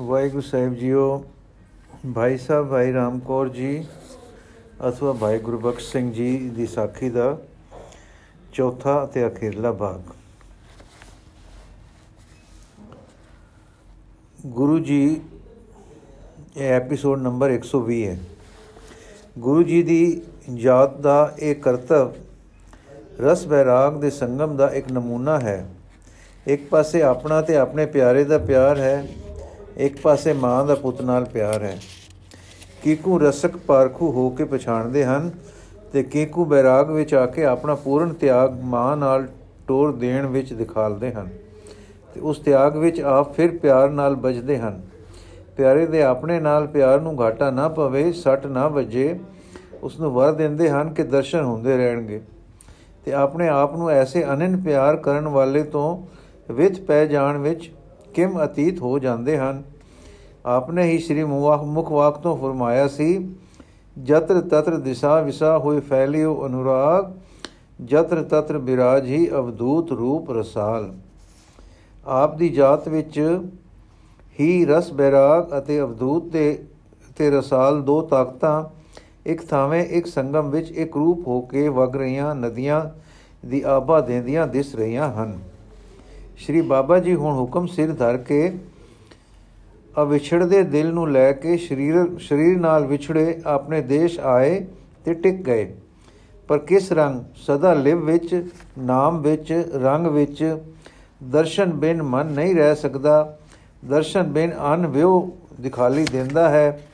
ਵਾਹਿਗੁਰੂ 0.00 0.40
ਸਾਹਿਬ 0.40 0.74
JIO, 0.74 1.24
Bhai 2.14 2.38
Sahib, 2.38 2.68
ਭਾਈ 2.68 2.92
ਰਾਮਕੌਰ 2.92 3.48
ਜੀ, 3.48 3.86
ਅਥਵਾ 4.88 5.12
ਭਾਈ 5.12 5.38
ਗੁਰਬਖਸ਼ 5.38 5.92
ਸਿੰਘ 5.92 6.12
ਜੀ 6.12 6.38
ਦੀ 6.48 6.66
ਸਾਖੀ 6.66 7.10
ਦਾ 7.10 7.38
ਚੌਥਾ 8.52 9.04
ਅਤੇ 9.04 9.26
ਅਖੀਰਲਾ 9.26 9.72
ਭਾਗ। 9.72 10.00
ਗੁਰੂ 14.46 14.78
ਜੀ, 14.78 15.20
ਇਹ 16.56 16.70
ਐਪੀਸੋਡ 16.70 17.22
ਨੰਬਰ 17.22 17.50
120 17.50 18.06
ਹੈ। 18.06 18.18
ਗੁਰੂ 19.38 19.62
ਜੀ 19.62 19.82
ਦੀ 19.82 20.22
ਜਾਤ 20.54 20.96
ਦਾ 20.96 21.34
ਇਹ 21.38 21.54
ਕਰਤਵ, 21.54 22.12
ਰਸ 23.20 23.46
ਬੈਰਾਗ 23.46 24.00
ਦੇ 24.00 24.10
ਸੰਗਮ 24.10 24.56
ਦਾ 24.56 24.70
ਇੱਕ 24.70 24.92
ਨਮੂਨਾ 24.92 25.40
ਹੈ। 25.40 25.68
ਇੱਕ 26.46 26.68
ਪਾਸੇ 26.68 27.02
ਆਪਣਾ 27.02 27.42
ਤੇ 27.42 27.56
ਆਪਣੇ 27.56 27.86
ਪਿਆਰੇ 27.86 28.24
ਦਾ 28.24 28.38
ਪਿਆਰ 28.38 28.78
ਹੈ 28.78 29.08
ਇੱਕ 29.76 30.00
ਪਾਸੇ 30.00 30.32
ਮਾਂ 30.32 30.64
ਦਾ 30.66 30.74
ਪੁੱਤ 30.74 31.00
ਨਾਲ 31.02 31.24
ਪਿਆਰ 31.24 31.62
ਹੈ। 31.62 31.78
ਕੀਕੂ 32.82 33.18
ਰਸਕ 33.18 33.56
ਪਾਰਖੂ 33.56 34.10
ਹੋ 34.12 34.28
ਕੇ 34.30 34.44
ਪਛਾਣਦੇ 34.44 35.04
ਹਨ 35.04 35.30
ਤੇ 35.92 36.02
ਕੀਕੂ 36.02 36.44
ਬੈਰਾਗ 36.44 36.90
ਵਿੱਚ 36.90 37.14
ਆ 37.14 37.26
ਕੇ 37.26 37.44
ਆਪਣਾ 37.44 37.74
ਪੂਰਨ 37.74 38.12
ਤਿਆਗ 38.12 38.60
ਮਾਂ 38.64 38.96
ਨਾਲ 38.96 39.26
ਟੋਰ 39.68 39.92
ਦੇਣ 39.92 40.26
ਵਿੱਚ 40.26 40.52
ਦਿਖਾਲਦੇ 40.52 41.12
ਹਨ 41.12 41.28
ਤੇ 42.14 42.20
ਉਸ 42.20 42.38
ਤਿਆਗ 42.38 42.76
ਵਿੱਚ 42.76 43.00
ਆਪ 43.00 43.34
ਫਿਰ 43.34 43.56
ਪਿਆਰ 43.58 43.90
ਨਾਲ 43.90 44.14
ਬਜਦੇ 44.14 44.58
ਹਨ। 44.58 44.80
ਪਿਆਰੇ 45.56 45.86
ਦੇ 45.86 46.02
ਆਪਣੇ 46.02 46.40
ਨਾਲ 46.40 46.66
ਪਿਆਰ 46.66 47.00
ਨੂੰ 47.00 47.20
ਘਾਟਾ 47.20 47.50
ਨਾ 47.50 47.68
ਪਵੇ, 47.68 48.12
ਸੱਟ 48.12 48.46
ਨਾ 48.46 48.68
ਵੱਜੇ 48.68 49.18
ਉਸ 49.82 50.00
ਨੂੰ 50.00 50.12
ਵਰ 50.12 50.32
ਦਿੰਦੇ 50.32 50.70
ਹਨ 50.70 50.92
ਕਿ 50.94 51.02
ਦਰਸ਼ਨ 51.02 51.44
ਹੁੰਦੇ 51.44 51.76
ਰਹਿਣਗੇ। 51.76 52.20
ਤੇ 53.04 53.12
ਆਪਣੇ 53.12 53.48
ਆਪ 53.48 53.76
ਨੂੰ 53.76 53.90
ਐਸੇ 53.90 54.24
ਅਨੰਨ 54.24 54.60
ਪਿਆਰ 54.62 54.96
ਕਰਨ 54.96 55.28
ਵਾਲੇ 55.28 55.62
ਤੋਂ 55.62 56.06
ਵਿਥ 56.52 56.80
ਪੈ 56.80 57.04
ਜਾਣ 57.06 57.38
ਵਿੱਚ 57.38 57.70
ਕਿਮ 58.14 58.44
ਅਤੀਤ 58.44 58.80
ਹੋ 58.80 58.98
ਜਾਂਦੇ 58.98 59.36
ਹਨ? 59.38 59.62
ਆਪਨੇ 60.46 60.82
ਹੀ 60.82 60.98
ਸ੍ਰੀ 60.98 61.24
ਮੁਖ 61.24 61.90
ਵਾਕ 61.92 62.18
ਤੋਂ 62.18 62.36
ਫਰਮਾਇਆ 62.36 62.86
ਸੀ, 62.88 63.34
ਜਤਰ 63.96 64.40
ਤਤਰ 64.40 64.76
ਦਿਸ਼ਾ 64.78 65.20
ਵਿਸਾ 65.20 65.56
ਹੋਏ 65.58 65.80
ਫੈਲਿਓ 65.80 66.46
ਅਨੁਰਾਗ, 66.46 67.12
ਜਤਰ 67.84 68.22
ਤਤਰ 68.22 68.58
ਬਿਰਾਜ 68.58 69.06
ਹੀ 69.06 69.28
ਅਵਧੂਤ 69.30 69.92
ਰੂਪ 69.92 70.30
ਰਸਾਲ। 70.30 70.92
ਆਪ 72.06 72.36
ਦੀ 72.36 72.48
ਜਾਤ 72.48 72.88
ਵਿੱਚ 72.88 73.18
ਹੀ 74.40 74.64
ਰਸ 74.64 74.92
ਬੈਰਾਗ 74.92 75.58
ਅਤੇ 75.58 75.80
ਅਵਧੂਤ 75.80 76.24
ਦੇ 76.24 76.58
ਤੇ 77.16 77.30
ਰਸਾਲ 77.30 77.80
ਦੋ 77.82 78.00
ਤਾਕਤਾਂ 78.02 78.64
ਇੱਕ 79.26 79.44
ਥਾਵੇਂ 79.46 79.84
ਇੱਕ 79.86 80.06
ਸੰਗਮ 80.06 80.50
ਵਿੱਚ 80.50 80.70
ਇੱਕ 80.70 80.96
ਰੂਪ 80.96 81.26
ਹੋ 81.28 81.40
ਕੇ 81.40 81.68
ਵਗ 81.68 81.96
ਰਹੀਆਂ 81.96 82.34
ਨਦੀਆਂ 82.34 82.84
ਦੀ 83.46 83.62
ਆਬਾ 83.66 84.00
ਦੇਂਦੀਆਂ 84.00 84.46
ਦਿਸ 84.46 84.74
ਰਹੀਆਂ 84.74 85.12
ਹਨ। 85.12 85.38
ਸ਼੍ਰੀ 86.36 86.60
ਬਾਬਾ 86.60 86.98
ਜੀ 86.98 87.14
ਹੁਣ 87.14 87.34
ਹੁਕਮ 87.38 87.66
ਸਿਰ 87.66 87.92
ਧਰ 87.92 88.16
ਕੇ 88.16 88.52
ਅਵਿਛੜਦੇ 90.02 90.62
ਦਿਲ 90.62 90.92
ਨੂੰ 90.92 91.12
ਲੈ 91.12 91.32
ਕੇ 91.32 91.56
ਸਰੀਰ 91.56 92.18
ਸਰੀਰ 92.18 92.58
ਨਾਲ 92.58 92.86
ਵਿਛੜੇ 92.86 93.42
ਆਪਣੇ 93.46 93.80
ਦੇਸ਼ 93.80 94.20
ਆਏ 94.20 94.66
ਤੇ 95.04 95.14
ਟਿਕ 95.14 95.34
ਗਏ। 95.34 95.74
ਪਰ 96.48 96.58
ਕਿਸ 96.58 96.92
ਰੰਗ? 96.92 97.20
ਸਦਾ 97.36 97.74
ਲਿਵ 97.74 98.04
ਵਿੱਚ, 98.04 98.46
ਨਾਮ 98.78 99.22
ਵਿੱਚ, 99.22 99.70
ਰੰਗ 99.74 100.06
ਵਿੱਚ 100.06 100.56
ਦਰਸ਼ਨ 101.22 101.72
ਬਿਨ 101.72 102.02
ਮਨ 102.02 102.26
ਨਹੀਂ 102.26 102.54
ਰਹਿ 102.54 102.76
ਸਕਦਾ। 102.76 103.38
ਦਰਸ਼ਨ 103.84 104.22
ਬਿਨ 104.22 104.52
ਅਨ 104.74 104.86
ਵਿਉ 104.86 105.30
ਦਿਖਾਲੀ 105.60 106.04
ਦਿੰਦਾ 106.04 106.48
ਹੈ। 106.48 106.86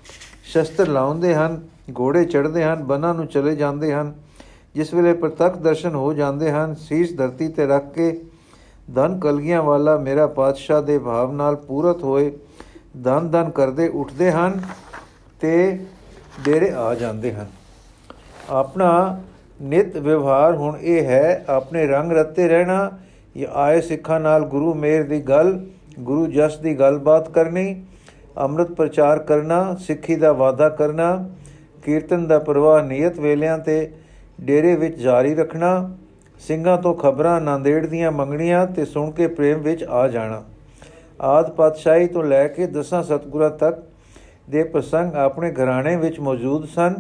ਸ਼ਸਤਰ 0.45 0.89
ਲਾਉਂਦੇ 0.89 1.35
ਹਨ, 1.35 1.69
ਘੋੜੇ 2.01 2.25
ਚੜਦੇ 2.25 2.65
ਹਨ, 2.65 2.85
ਬਨਾਂ 2.85 3.15
ਨੂੰ 3.15 3.27
ਚਲੇ 3.27 3.57
ਜਾਂਦੇ 3.57 3.95
ਹਨ। 3.95 4.15
ਜਿਸ 4.75 4.95
ਵੇਲੇ 4.95 5.13
ਪ੍ਰਤੱਖ 5.13 5.59
ਦਰਸ਼ਨ 5.59 5.95
ਹੋ 5.95 6.13
ਜਾਂਦੇ 6.13 6.51
ਹਨ, 6.51 6.75
ਸੀਸ 6.75 7.17
ਧਰਤੀ 7.17 7.49
ਤੇ 7.49 7.67
ਰੱਖ 7.67 7.95
ਕੇ 7.95 8.23
ਧਨ 8.95 9.19
ਕਲਗੀਆਂ 9.19 9.63
ਵਾਲਾ 9.63 9.97
ਮੇਰਾ 9.97 10.27
ਪਾਤਸ਼ਾਹ 10.27 10.83
ਦੇ 10.83 10.99
ਭਾਵ 10.99 11.33
ਨਾਲ 11.33 11.57
ਪੂਰਤ 11.57 12.03
ਹੋਏ, 12.03 12.33
ਧਨ 13.05 13.29
ਧਨ 13.29 13.51
ਕਰਦੇ 13.51 13.89
ਉੱਠਦੇ 13.89 14.31
ਹਨ 14.31 14.61
ਤੇ 15.41 15.79
ਡੇਰੇ 16.45 16.71
ਆ 16.71 16.95
ਜਾਂਦੇ 16.95 17.33
ਹਨ। 17.33 17.47
ਆਪਣਾ 18.51 19.21
ਨਿਤ 19.63 19.97
ਵਿਵਹਾਰ 19.97 20.55
ਹੁਣ 20.55 20.77
ਇਹ 20.81 21.05
ਹੈ, 21.05 21.45
ਆਪਣੇ 21.49 21.87
ਰੰਗ 21.87 22.13
ਰੱਤੇ 22.13 22.49
ਰਹਿਣਾ, 22.49 22.91
ਜਾਂ 23.37 23.49
ਆਏ 23.55 23.81
ਸਿੱਖਾਂ 23.81 24.21
ਨਾਲ 24.21 24.45
ਗੁਰੂ 24.45 24.75
ਮੇਰ 24.75 25.03
ਦੀ 25.03 25.21
ਗੱਲ, 25.21 25.61
ਗੁਰੂ 26.01 26.27
ਜਸ 26.27 26.57
ਦੀ 26.57 26.79
ਗੱਲਬਾਤ 26.79 27.29
ਕਰਨੀ, 27.29 27.85
ਅੰਮ੍ਰਿਤ 28.39 28.71
ਪ੍ਰਚਾਰ 28.73 29.19
ਕਰਨਾ, 29.19 29.75
ਸਿੱਖੀ 29.75 30.17
ਦਾ 30.17 30.33
ਵਾਅਦਾ 30.33 30.69
ਕਰਨਾ, 30.69 31.29
ਕੀਰਤਨ 31.83 32.27
ਦਾ 32.27 32.39
ਪ੍ਰਵਾਹ 32.39 32.83
ਨਿਯਤ 32.83 33.21
ਵੇਲਿਆਂ 33.21 33.59
ਤੇ 33.59 33.93
ਡੇਰੇ 34.41 34.75
ਵਿੱਚ 34.77 34.97
ਜਾਰੀ 34.97 35.35
ਰੱਖਣਾ 35.35 35.91
ਸਿੰਘਾਂ 36.39 36.79
ਤੋਂ 36.79 36.95
ਖਬਰਾਂ 36.95 37.41
ਨਾਂਦੇੜ 37.41 37.87
ਦੀਆਂ 37.87 38.13
ਮੰਗਣੀਆਂ 38.13 38.67
ਤੇ 38.67 38.85
ਸੁਣ 38.85 39.11
ਕੇ 39.11 39.27
ਪ੍ਰੇਮ 39.27 39.59
ਵਿੱਚ 39.59 39.85
ਆ 39.85 40.09
ਜਾਣਾ। 40.09 40.45
ਆਦ 41.21 41.51
ਪਾਤਸ਼ਾਹੀ 41.51 42.07
ਤੋਂ 42.07 42.25
ਲੈ 42.25 42.49
ਕੇ 42.49 42.67
ਦਸਾਂ 42.67 43.03
ਸਤਗੁਰਾਂ 43.03 43.51
ਤੱਕ 43.51 43.79
ਦੇ 44.51 44.65
ਪ੍ਰਸੰਗ 44.65 45.15
ਆਪਣੇ 45.15 45.53
ਘਰਾਣੇ 45.53 45.97
ਵਿੱਚ 45.97 46.21
ਮੌਜੂਦ 46.21 46.69
ਸਨ। 46.69 46.95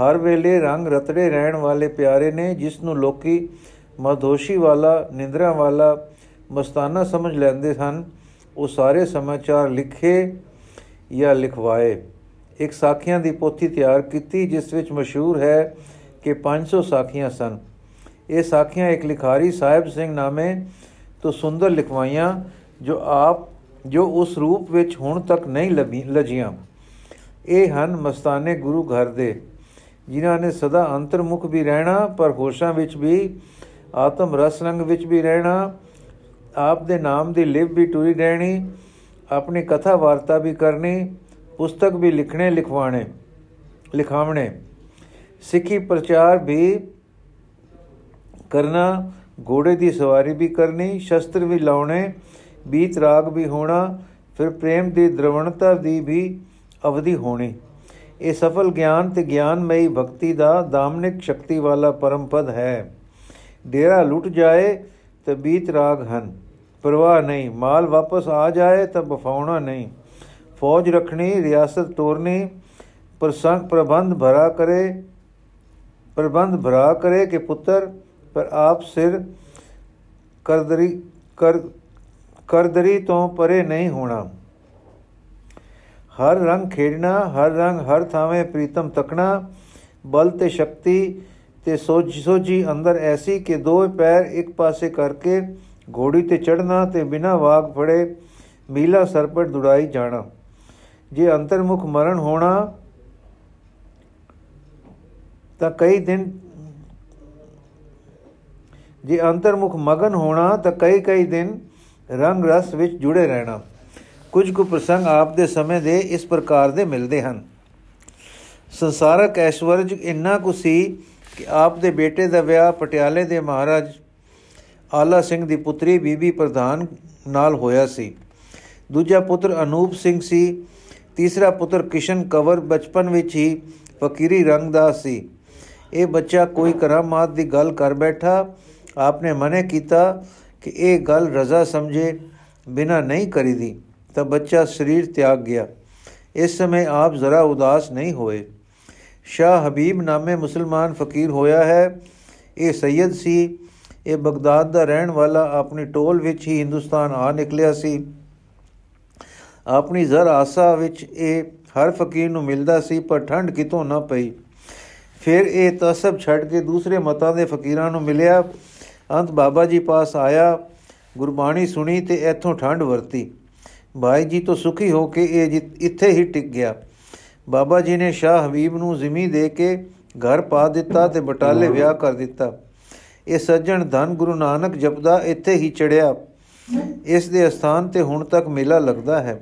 ਹਰ 0.00 0.18
ਵੇਲੇ 0.18 0.60
ਰੰਗ 0.60 0.88
ਰਤੜੇ 0.88 1.30
ਰਹਿਣ 1.30 1.56
ਵਾਲੇ 1.56 1.88
ਪਿਆਰੇ 1.88 2.32
ਨੇ, 2.32 2.54
ਜਿਸ 2.54 2.82
ਨੂੰ 2.82 2.96
ਲੋਕੀ 2.96 3.48
ਮਧੋਸ਼ੀ 4.00 4.56
ਵਾਲਾ, 4.56 5.08
ਨਿੰਦਰਾ 5.12 5.52
ਵਾਲਾ, 5.52 6.06
ਮਸਤਾਨਾ 6.52 7.04
ਸਮਝ 7.04 7.36
ਲੈਂਦੇ 7.36 7.74
ਸਨ, 7.74 8.04
ਉਹ 8.56 8.68
ਸਾਰੇ 8.68 9.06
ਸਮਾਚਾਰ 9.06 9.68
ਲਿਖੇ 9.68 10.32
ਜਾਂ 11.18 11.34
ਲਿਖਵਾਏ। 11.34 12.02
ਇੱਕ 12.58 12.72
ਸਾਖੀਆਂ 12.72 13.20
ਦੀ 13.20 13.30
ਪੋਥੀ 13.30 13.68
ਤਿਆਰ 13.68 14.02
ਕੀਤੀ, 14.02 14.46
ਜਿਸ 14.46 14.74
ਵਿੱਚ 14.74 14.92
ਮਸ਼ਹੂਰ 14.92 15.40
ਹੈ 15.40 15.74
ਕਿ 16.24 16.32
500 16.32 16.82
ਸਾਖੀਆਂ 16.82 17.30
ਸਨ। 17.30 17.58
ਇਹ 18.30 18.42
ਸਾਖੀਆਂ, 18.42 18.88
ਇੱਕ 18.90 19.04
ਲਿਖਾਰੀ 19.04 19.50
ਸਾਹਿਬ 19.52 19.88
ਸਿੰਘ 19.88 20.12
ਨਾਮੇ 20.14 20.54
ਤੋਂ 21.22 21.32
ਸੁੰਦਰ 21.32 21.70
ਲਿਖਵਾਈਆਂ 21.70 22.32
ਜੋ 22.82 22.98
ਆਪ, 23.04 23.48
ਜੋ 23.86 24.04
ਉਸ 24.12 24.36
ਰੂਪ 24.38 24.70
ਵਿੱਚ 24.70 24.96
ਹੁਣ 24.96 25.20
ਤੱਕ 25.20 25.46
ਨਹੀਂ 25.46 25.70
ਲਜੀਆਂ। 26.06 26.52
ਇਹ 27.46 27.72
ਹਨ 27.72 27.96
ਮਸਤਾਨੇ 27.96 28.54
ਗੁਰੂ 28.56 28.82
ਘਰ 28.82 29.06
ਦੇ, 29.06 29.40
ਜਿਨ੍ਹਾਂ 30.08 30.38
ਨੇ 30.38 30.50
ਸਦਾ 30.50 30.86
ਅੰਤਰਮੁਖ 30.96 31.46
ਵੀ 31.46 31.62
ਰਹਿਣਾ, 31.64 32.06
ਪਰ 32.18 32.30
ਹੋਸ਼ਾਂ 32.30 32.72
ਵਿੱਚ 32.74 32.96
ਵੀ, 32.96 33.40
ਆਤਮ 33.94 34.34
ਰਸ 34.36 34.62
ਰੰਗ 34.62 34.80
ਵਿੱਚ 34.80 35.04
ਵੀ 35.06 35.22
ਰਹਿਣਾ, 35.22 35.74
ਆਪ 36.56 36.82
ਦੇ 36.82 36.98
ਨਾਮ 36.98 37.32
ਦੀ 37.32 37.44
ਲਿਵ 37.44 37.72
ਵੀ 37.74 37.86
ਟੁਰੀ 37.86 38.14
ਰਹਿਣੀ, 38.14 38.70
ਆਪਣੀ 39.30 39.62
ਕਥਾ 39.62 39.96
ਵਾਰਤਾ 39.96 40.38
ਵੀ 40.38 40.54
ਕਰਨੀ, 40.54 41.14
ਪੁਸਤਕ 41.58 41.94
ਵੀ 41.94 42.10
ਲਿਖਣੇ, 42.12 42.50
ਲਿਖਵਾਣੇ, 42.50 43.04
ਲਿਖਾਵਣੇ। 43.94 44.50
ਸਿੱਖੀ 45.42 45.78
ਪ੍ਰਚਾਰ 45.78 46.38
ਵੀ 46.38 46.62
ਕਰਨਾ 48.50 49.12
ਘੋੜੇ 49.50 49.76
ਦੀ 49.76 49.90
ਸਵਾਰੀ 49.90 50.32
ਵੀ 50.32 50.48
ਕਰਨੀ, 50.48 50.98
ਸ਼ਸਤਰ 50.98 51.44
ਵੀ 51.44 51.58
ਲਾਉਣੇ, 51.58 52.12
ਬੀਤ 52.68 52.98
ਰਾਗ 52.98 53.28
ਵੀ 53.28 53.46
ਹੋਣਾ, 53.46 53.98
ਫਿਰ 54.38 54.50
ਪ੍ਰੇਮ 54.50 54.90
ਦੀ 54.90 55.08
ਦ੍ਰਵਣਤਾ 55.08 55.74
ਦੀ 55.74 56.00
ਵੀ 56.00 56.40
ਅਵਧੀ 56.86 57.14
ਹੋਣੀ। 57.14 57.54
ਇਹ 58.20 58.34
ਸਫਲ 58.34 58.70
ਗਿਆਨ 58.70 59.10
ਤੇ 59.10 59.22
ਗਿਆਨਮਈ 59.22 59.88
ਭਗਤੀ 59.88 60.32
ਦਾ 60.32 60.62
ਦਾਮਨਿਕ 60.62 61.20
ਸ਼ਕਤੀ 61.20 61.58
ਵਾਲਾ 61.58 61.90
ਪਰਮ 61.90 62.26
ਪਦ 62.26 62.48
ਹੈ। 62.48 62.94
ਡੇਰਾ 63.66 64.02
ਲੁੱਟ 64.02 64.28
ਜਾਏ 64.28 64.82
ਤੇ 65.26 65.34
ਬੀਤ 65.34 65.70
ਰਾਗ 65.70 66.06
ਹਨ। 66.06 66.32
ਪਰਵਾਹ 66.82 67.22
ਨਹੀਂ, 67.22 67.50
ਮਾਲ 67.50 67.86
ਵਾਪਸ 67.86 68.28
ਆ 68.28 68.50
ਜਾਏ 68.50 68.86
ਤਾਂ 68.86 69.02
ਬਫਾਉਣਾ 69.02 69.58
ਨਹੀਂ। 69.58 69.88
ਫੌਜ 70.60 70.88
ਰੱਖਣੀ, 70.88 71.42
ਰਿਆਸਤ 71.42 71.90
ਤੋਰਨੀ, 71.90 72.48
ਪ੍ਰਸੰਗ 73.20 73.68
ਪ੍ਰਬੰਧ 73.68 74.14
ਭਰਾ 74.14 74.48
ਕਰੇ, 74.48 75.02
ਪ੍ਰਬੰਧ 76.16 76.62
ਭਰਾ 76.62 76.94
ਕਰੇ 76.94 77.26
ਕਿ 77.26 77.38
ਪੁੱਤਰ 77.38 77.90
ਪਰ 78.34 78.48
ਆਪ 78.52 78.82
ਸਿਰ 78.82 79.20
ਕਰਦਰੀ 80.44 80.88
ਕਰ, 81.36 81.58
ਕਰਦਰੀ 82.48 82.98
ਤੋਂ 82.98 83.28
ਪਰੇ 83.28 83.62
ਨਹੀਂ 83.62 83.88
ਹੋਣਾ। 83.88 84.28
ਹਰ 86.20 86.36
ਰੰਗ 86.36 86.70
ਖੇਡਣਾ, 86.70 87.18
ਹਰ 87.28 87.50
ਰੰਗ 87.50 87.80
ਹਰ 87.80 88.04
ਥਾਵੇਂ 88.04 88.44
ਪ੍ਰੀਤਮ 88.44 88.88
ਤਕਣਾ, 88.88 89.48
ਬਲ 90.06 90.30
ਤੇ 90.30 90.48
ਸ਼ਕਤੀ 90.48 91.20
ਤੇ 91.64 91.76
ਸੋਝ 91.76 92.10
ਸੋਝੀ 92.14 92.64
ਅੰਦਰ 92.70 92.96
ਐਸੀ 92.96 93.38
ਕਿ 93.38 93.56
ਦੋ 93.56 93.88
ਪੈਰ 93.88 94.24
ਇੱਕ 94.24 94.50
ਪਾਸੇ 94.50 94.90
ਕਰਕੇ 94.90 95.40
ਘੋੜੀ 95.96 96.22
ਤੇ 96.22 96.36
ਚੜਨਾ 96.36 96.84
ਤੇ 96.84 97.04
ਬਿਨਾ 97.04 97.36
ਵਾਗ 97.36 97.72
ਫੜੇ 97.72 98.14
ਮੀਲਾ 98.70 99.04
ਸਰਪਟ 99.04 99.48
ਦੁੜਾਈ 99.48 99.86
ਜਾਣਾ। 99.86 100.24
ਜੇ 101.12 101.30
ਅੰਤਰਮੁਖ 101.32 101.84
ਮਰਨ 101.84 102.18
ਹੋਣਾ, 102.18 102.72
ਤਾਂ 105.60 105.70
ਕਈ 105.70 105.98
ਦਿਨ 105.98 106.30
ਜੇ 109.04 109.20
ਅੰਤਰਮੁਖ 109.20 109.76
ਮਗਨ 109.76 110.14
ਹੋਣਾ 110.14 110.56
ਤਾਂ 110.56 110.72
ਕਈ 110.72 111.00
ਕਈ 111.00 111.24
ਦਿਨ 111.24 111.58
ਰੰਗ 112.10 112.44
ਰਸ 112.44 112.74
ਵਿੱਚ 112.74 112.92
ਜੁੜੇ 112.92 113.26
ਰਹਿਣਾ। 113.26 113.60
ਕੁਝ 114.32 114.50
ਕੁ 114.50 114.64
ਪ੍ਰਸੰਗ 114.64 115.06
ਆਪ 115.06 115.36
ਦੇ 115.36 115.46
ਸਮੇਂ 115.46 115.80
ਦੇ 115.80 115.98
ਇਸ 115.98 116.26
ਪ੍ਰਕਾਰ 116.26 116.70
ਦੇ 116.70 116.84
ਮਿਲਦੇ 116.84 117.22
ਹਨ। 117.22 117.42
ਸੰਸਾਰਕ 118.72 119.38
ਐਸ਼ਵਰਜ 119.38 119.92
ਇੰਨਾ 119.92 120.38
ਕੁ 120.38 120.52
ਸੀ 120.52 120.98
ਕਿ 121.36 121.46
ਆਪ 121.48 121.78
ਦੇ 121.78 121.90
ਬੇਟੇ 121.90 122.26
ਦਾ 122.26 122.40
ਵਿਆਹ 122.40 122.72
ਪਟਿਆਲੇ 122.72 123.24
ਦੇ 123.24 123.40
ਮਹਾਰਾਜ 123.40 123.92
ਆਲਾ 124.94 125.20
ਸਿੰਘ 125.20 125.46
ਦੀ 125.46 125.56
ਪੁੱਤਰੀ 125.56 125.98
ਬੀਬੀ 125.98 126.30
ਪ੍ਰਧਾਨ 126.30 126.86
ਨਾਲ 127.28 127.54
ਹੋਇਆ 127.54 127.86
ਸੀ। 127.86 128.14
ਦੂਜਾ 128.92 129.20
ਪੁੱਤਰ 129.20 129.62
ਅਨੂਪ 129.62 129.92
ਸਿੰਘ 129.92 130.20
ਸੀ। 130.20 130.64
ਤੀਸਰਾ 131.16 131.50
ਪੁੱਤਰ 131.50 131.82
ਕਿਸ਼ਨ 131.82 132.22
ਕਵਰ 132.28 132.60
ਬਚਪਨ 132.60 133.10
ਵਿੱਚ 133.10 133.36
ਹੀ 133.36 133.62
ਫਕੀਰੀ 134.04 134.44
ਰੰਗ 134.44 134.72
ਦਾ 134.72 134.90
ਸੀ। 134.92 135.28
ਇਹ 135.92 136.06
ਬੱਚਾ 136.06 136.44
ਕੋਈ 136.44 136.72
ਕਰਾਮਾਤ 136.72 137.30
ਦੀ 137.30 137.44
ਗੱਲ 137.44 137.72
ਕਰ 137.72 137.94
ਬੈਠਾ 137.94 138.46
ਆਪਨੇ 138.96 139.32
ਮਨੇ 139.32 139.62
ਕੀਤਾ 139.62 140.24
ਕਿ 140.62 140.70
ਇਹ 140.70 140.98
ਗੱਲ 141.00 141.28
ਰਜ਼ਾ 141.28 141.62
ਸਮਝੇ 141.64 142.18
ਬਿਨਾ 142.68 143.00
ਨਹੀਂ 143.00 143.30
ਕਰੀਦੀ 143.32 143.80
ਤਾਂ 144.16 144.24
ਬੱਚਾ 144.24 144.64
ਸਰੀਰ 144.64 145.12
ਤਿਆਗ 145.12 145.38
ਗਿਆ 145.38 145.66
ਇਸ 146.36 146.56
ਸਮੇਂ 146.58 146.86
ਆਪ 146.86 147.14
ਜ਼ਰਾ 147.14 147.40
ਉਦਾਸ 147.42 147.90
ਨਹੀਂ 147.92 148.12
ਹੋਏ 148.12 148.44
ਸ਼ਾਹ 149.26 149.66
ਹਬੀਬ 149.68 150.02
ਨਾਮੇ 150.02 150.36
ਮੁਸਲਮਾਨ 150.36 150.92
ਫਕੀਰ 150.92 151.30
ਹੋਇਆ 151.30 151.64
ਹੈ 151.64 152.00
ਇਹ 152.56 152.72
ਸੈਦ 152.72 153.12
ਸੀ 153.12 153.58
ਇਹ 154.06 154.16
ਬਗਦਾਦ 154.16 154.70
ਦਾ 154.72 154.84
ਰਹਿਣ 154.84 155.10
ਵਾਲਾ 155.10 155.44
ਆਪਣੀ 155.52 155.84
ਟੋਲ 155.84 156.20
ਵਿੱਚ 156.20 156.46
ਹੀ 156.48 156.58
ਹਿੰਦੁਸਤਾਨ 156.58 157.12
ਆ 157.12 157.30
ਨਿਕਲਿਆ 157.32 157.72
ਸੀ 157.72 158.04
ਆਪਣੀ 159.66 160.04
ਜ਼ਰ 160.04 160.26
ਆਸਾ 160.26 160.74
ਵਿੱਚ 160.74 161.04
ਇਹ 161.04 161.42
ਹਰ 161.76 161.90
ਫਕੀਰ 161.90 162.30
ਨੂੰ 162.30 162.44
ਮਿਲਦਾ 162.44 162.80
ਸੀ 162.80 162.98
ਪਰ 163.00 163.18
ਠੰਡ 163.20 163.50
ਕਿਤੋਂ 163.50 163.84
ਨਾ 163.84 163.98
ਪਈ 164.00 164.30
ਫਿਰ 165.20 165.46
ਇਹ 165.46 165.70
ਤਸਬ 165.78 166.18
ਛੱਡ 166.18 166.44
ਕੇ 166.44 166.60
ਦੂਸਰੇ 166.60 166.98
ਮਤਾਂ 166.98 167.34
ਦੇ 167.34 167.44
ਫਕੀਰਾਂ 167.44 167.90
ਨੂੰ 167.90 168.02
ਮਿਲਿਆ 168.02 168.42
ਅੰਤ 169.10 169.30
ਬਾਬਾ 169.30 169.64
ਜੀ 169.64 169.78
ਪਾਸ 169.78 170.16
ਆਇਆ, 170.16 170.58
ਗੁਰਬਾਣੀ 171.18 171.66
ਸੁਣੀ 171.66 172.00
ਤੇ 172.00 172.14
ਇੱਥੋਂ 172.14 172.54
ਠੰਡ 172.54 172.82
ਵਰਤੀ। 172.82 173.30
ਭਾਈ 174.00 174.24
ਜੀ 174.24 174.40
ਤੋਂ 174.40 174.54
ਸੁਖੀ 174.56 174.90
ਹੋ 174.90 175.06
ਕੇ 175.06 175.24
ਇਹ 175.24 175.60
ਇੱਥੇ 175.80 176.10
ਹੀ 176.10 176.24
ਟਿਕ 176.24 176.46
ਗਿਆ। 176.46 176.74
ਬਾਬਾ 177.48 177.80
ਜੀ 177.80 177.96
ਨੇ 177.96 178.12
ਸ਼ਾਹ 178.12 178.46
ਹਬੀਬ 178.48 178.76
ਨੂੰ 178.76 178.98
ਜ਼ਿਮੀ 178.98 179.26
ਦੇ 179.26 179.48
ਕੇ 179.48 179.74
ਘਰ 180.18 180.40
ਪਾ 180.40 180.68
ਦਿੱਤਾ 180.68 181.08
ਤੇ 181.08 181.20
ਬਟਾਲੇ 181.20 181.68
ਵਿਆਹ 181.68 181.94
ਕਰ 181.94 182.12
ਦਿੱਤਾ। 182.12 182.52
ਇਹ 183.28 183.38
ਸੱਜਣ 183.38 183.84
ਧੰਨ 183.84 184.14
ਗੁਰੂ 184.14 184.34
ਨਾਨਕ 184.34 184.76
ਜਪਦਾ 184.76 185.18
ਇੱਥੇ 185.24 185.54
ਹੀ 185.54 185.70
ਚੜਿਆ। 185.70 186.14
ਇਸ 187.04 187.28
ਦੇ 187.28 187.50
ਸਥਾਨ 187.50 187.88
ਤੇ 187.88 188.00
ਹੁਣ 188.00 188.24
ਤੱਕ 188.24 188.48
ਮੇਲਾ 188.48 188.78
ਲੱਗਦਾ 188.78 189.22
ਹੈ। 189.22 189.40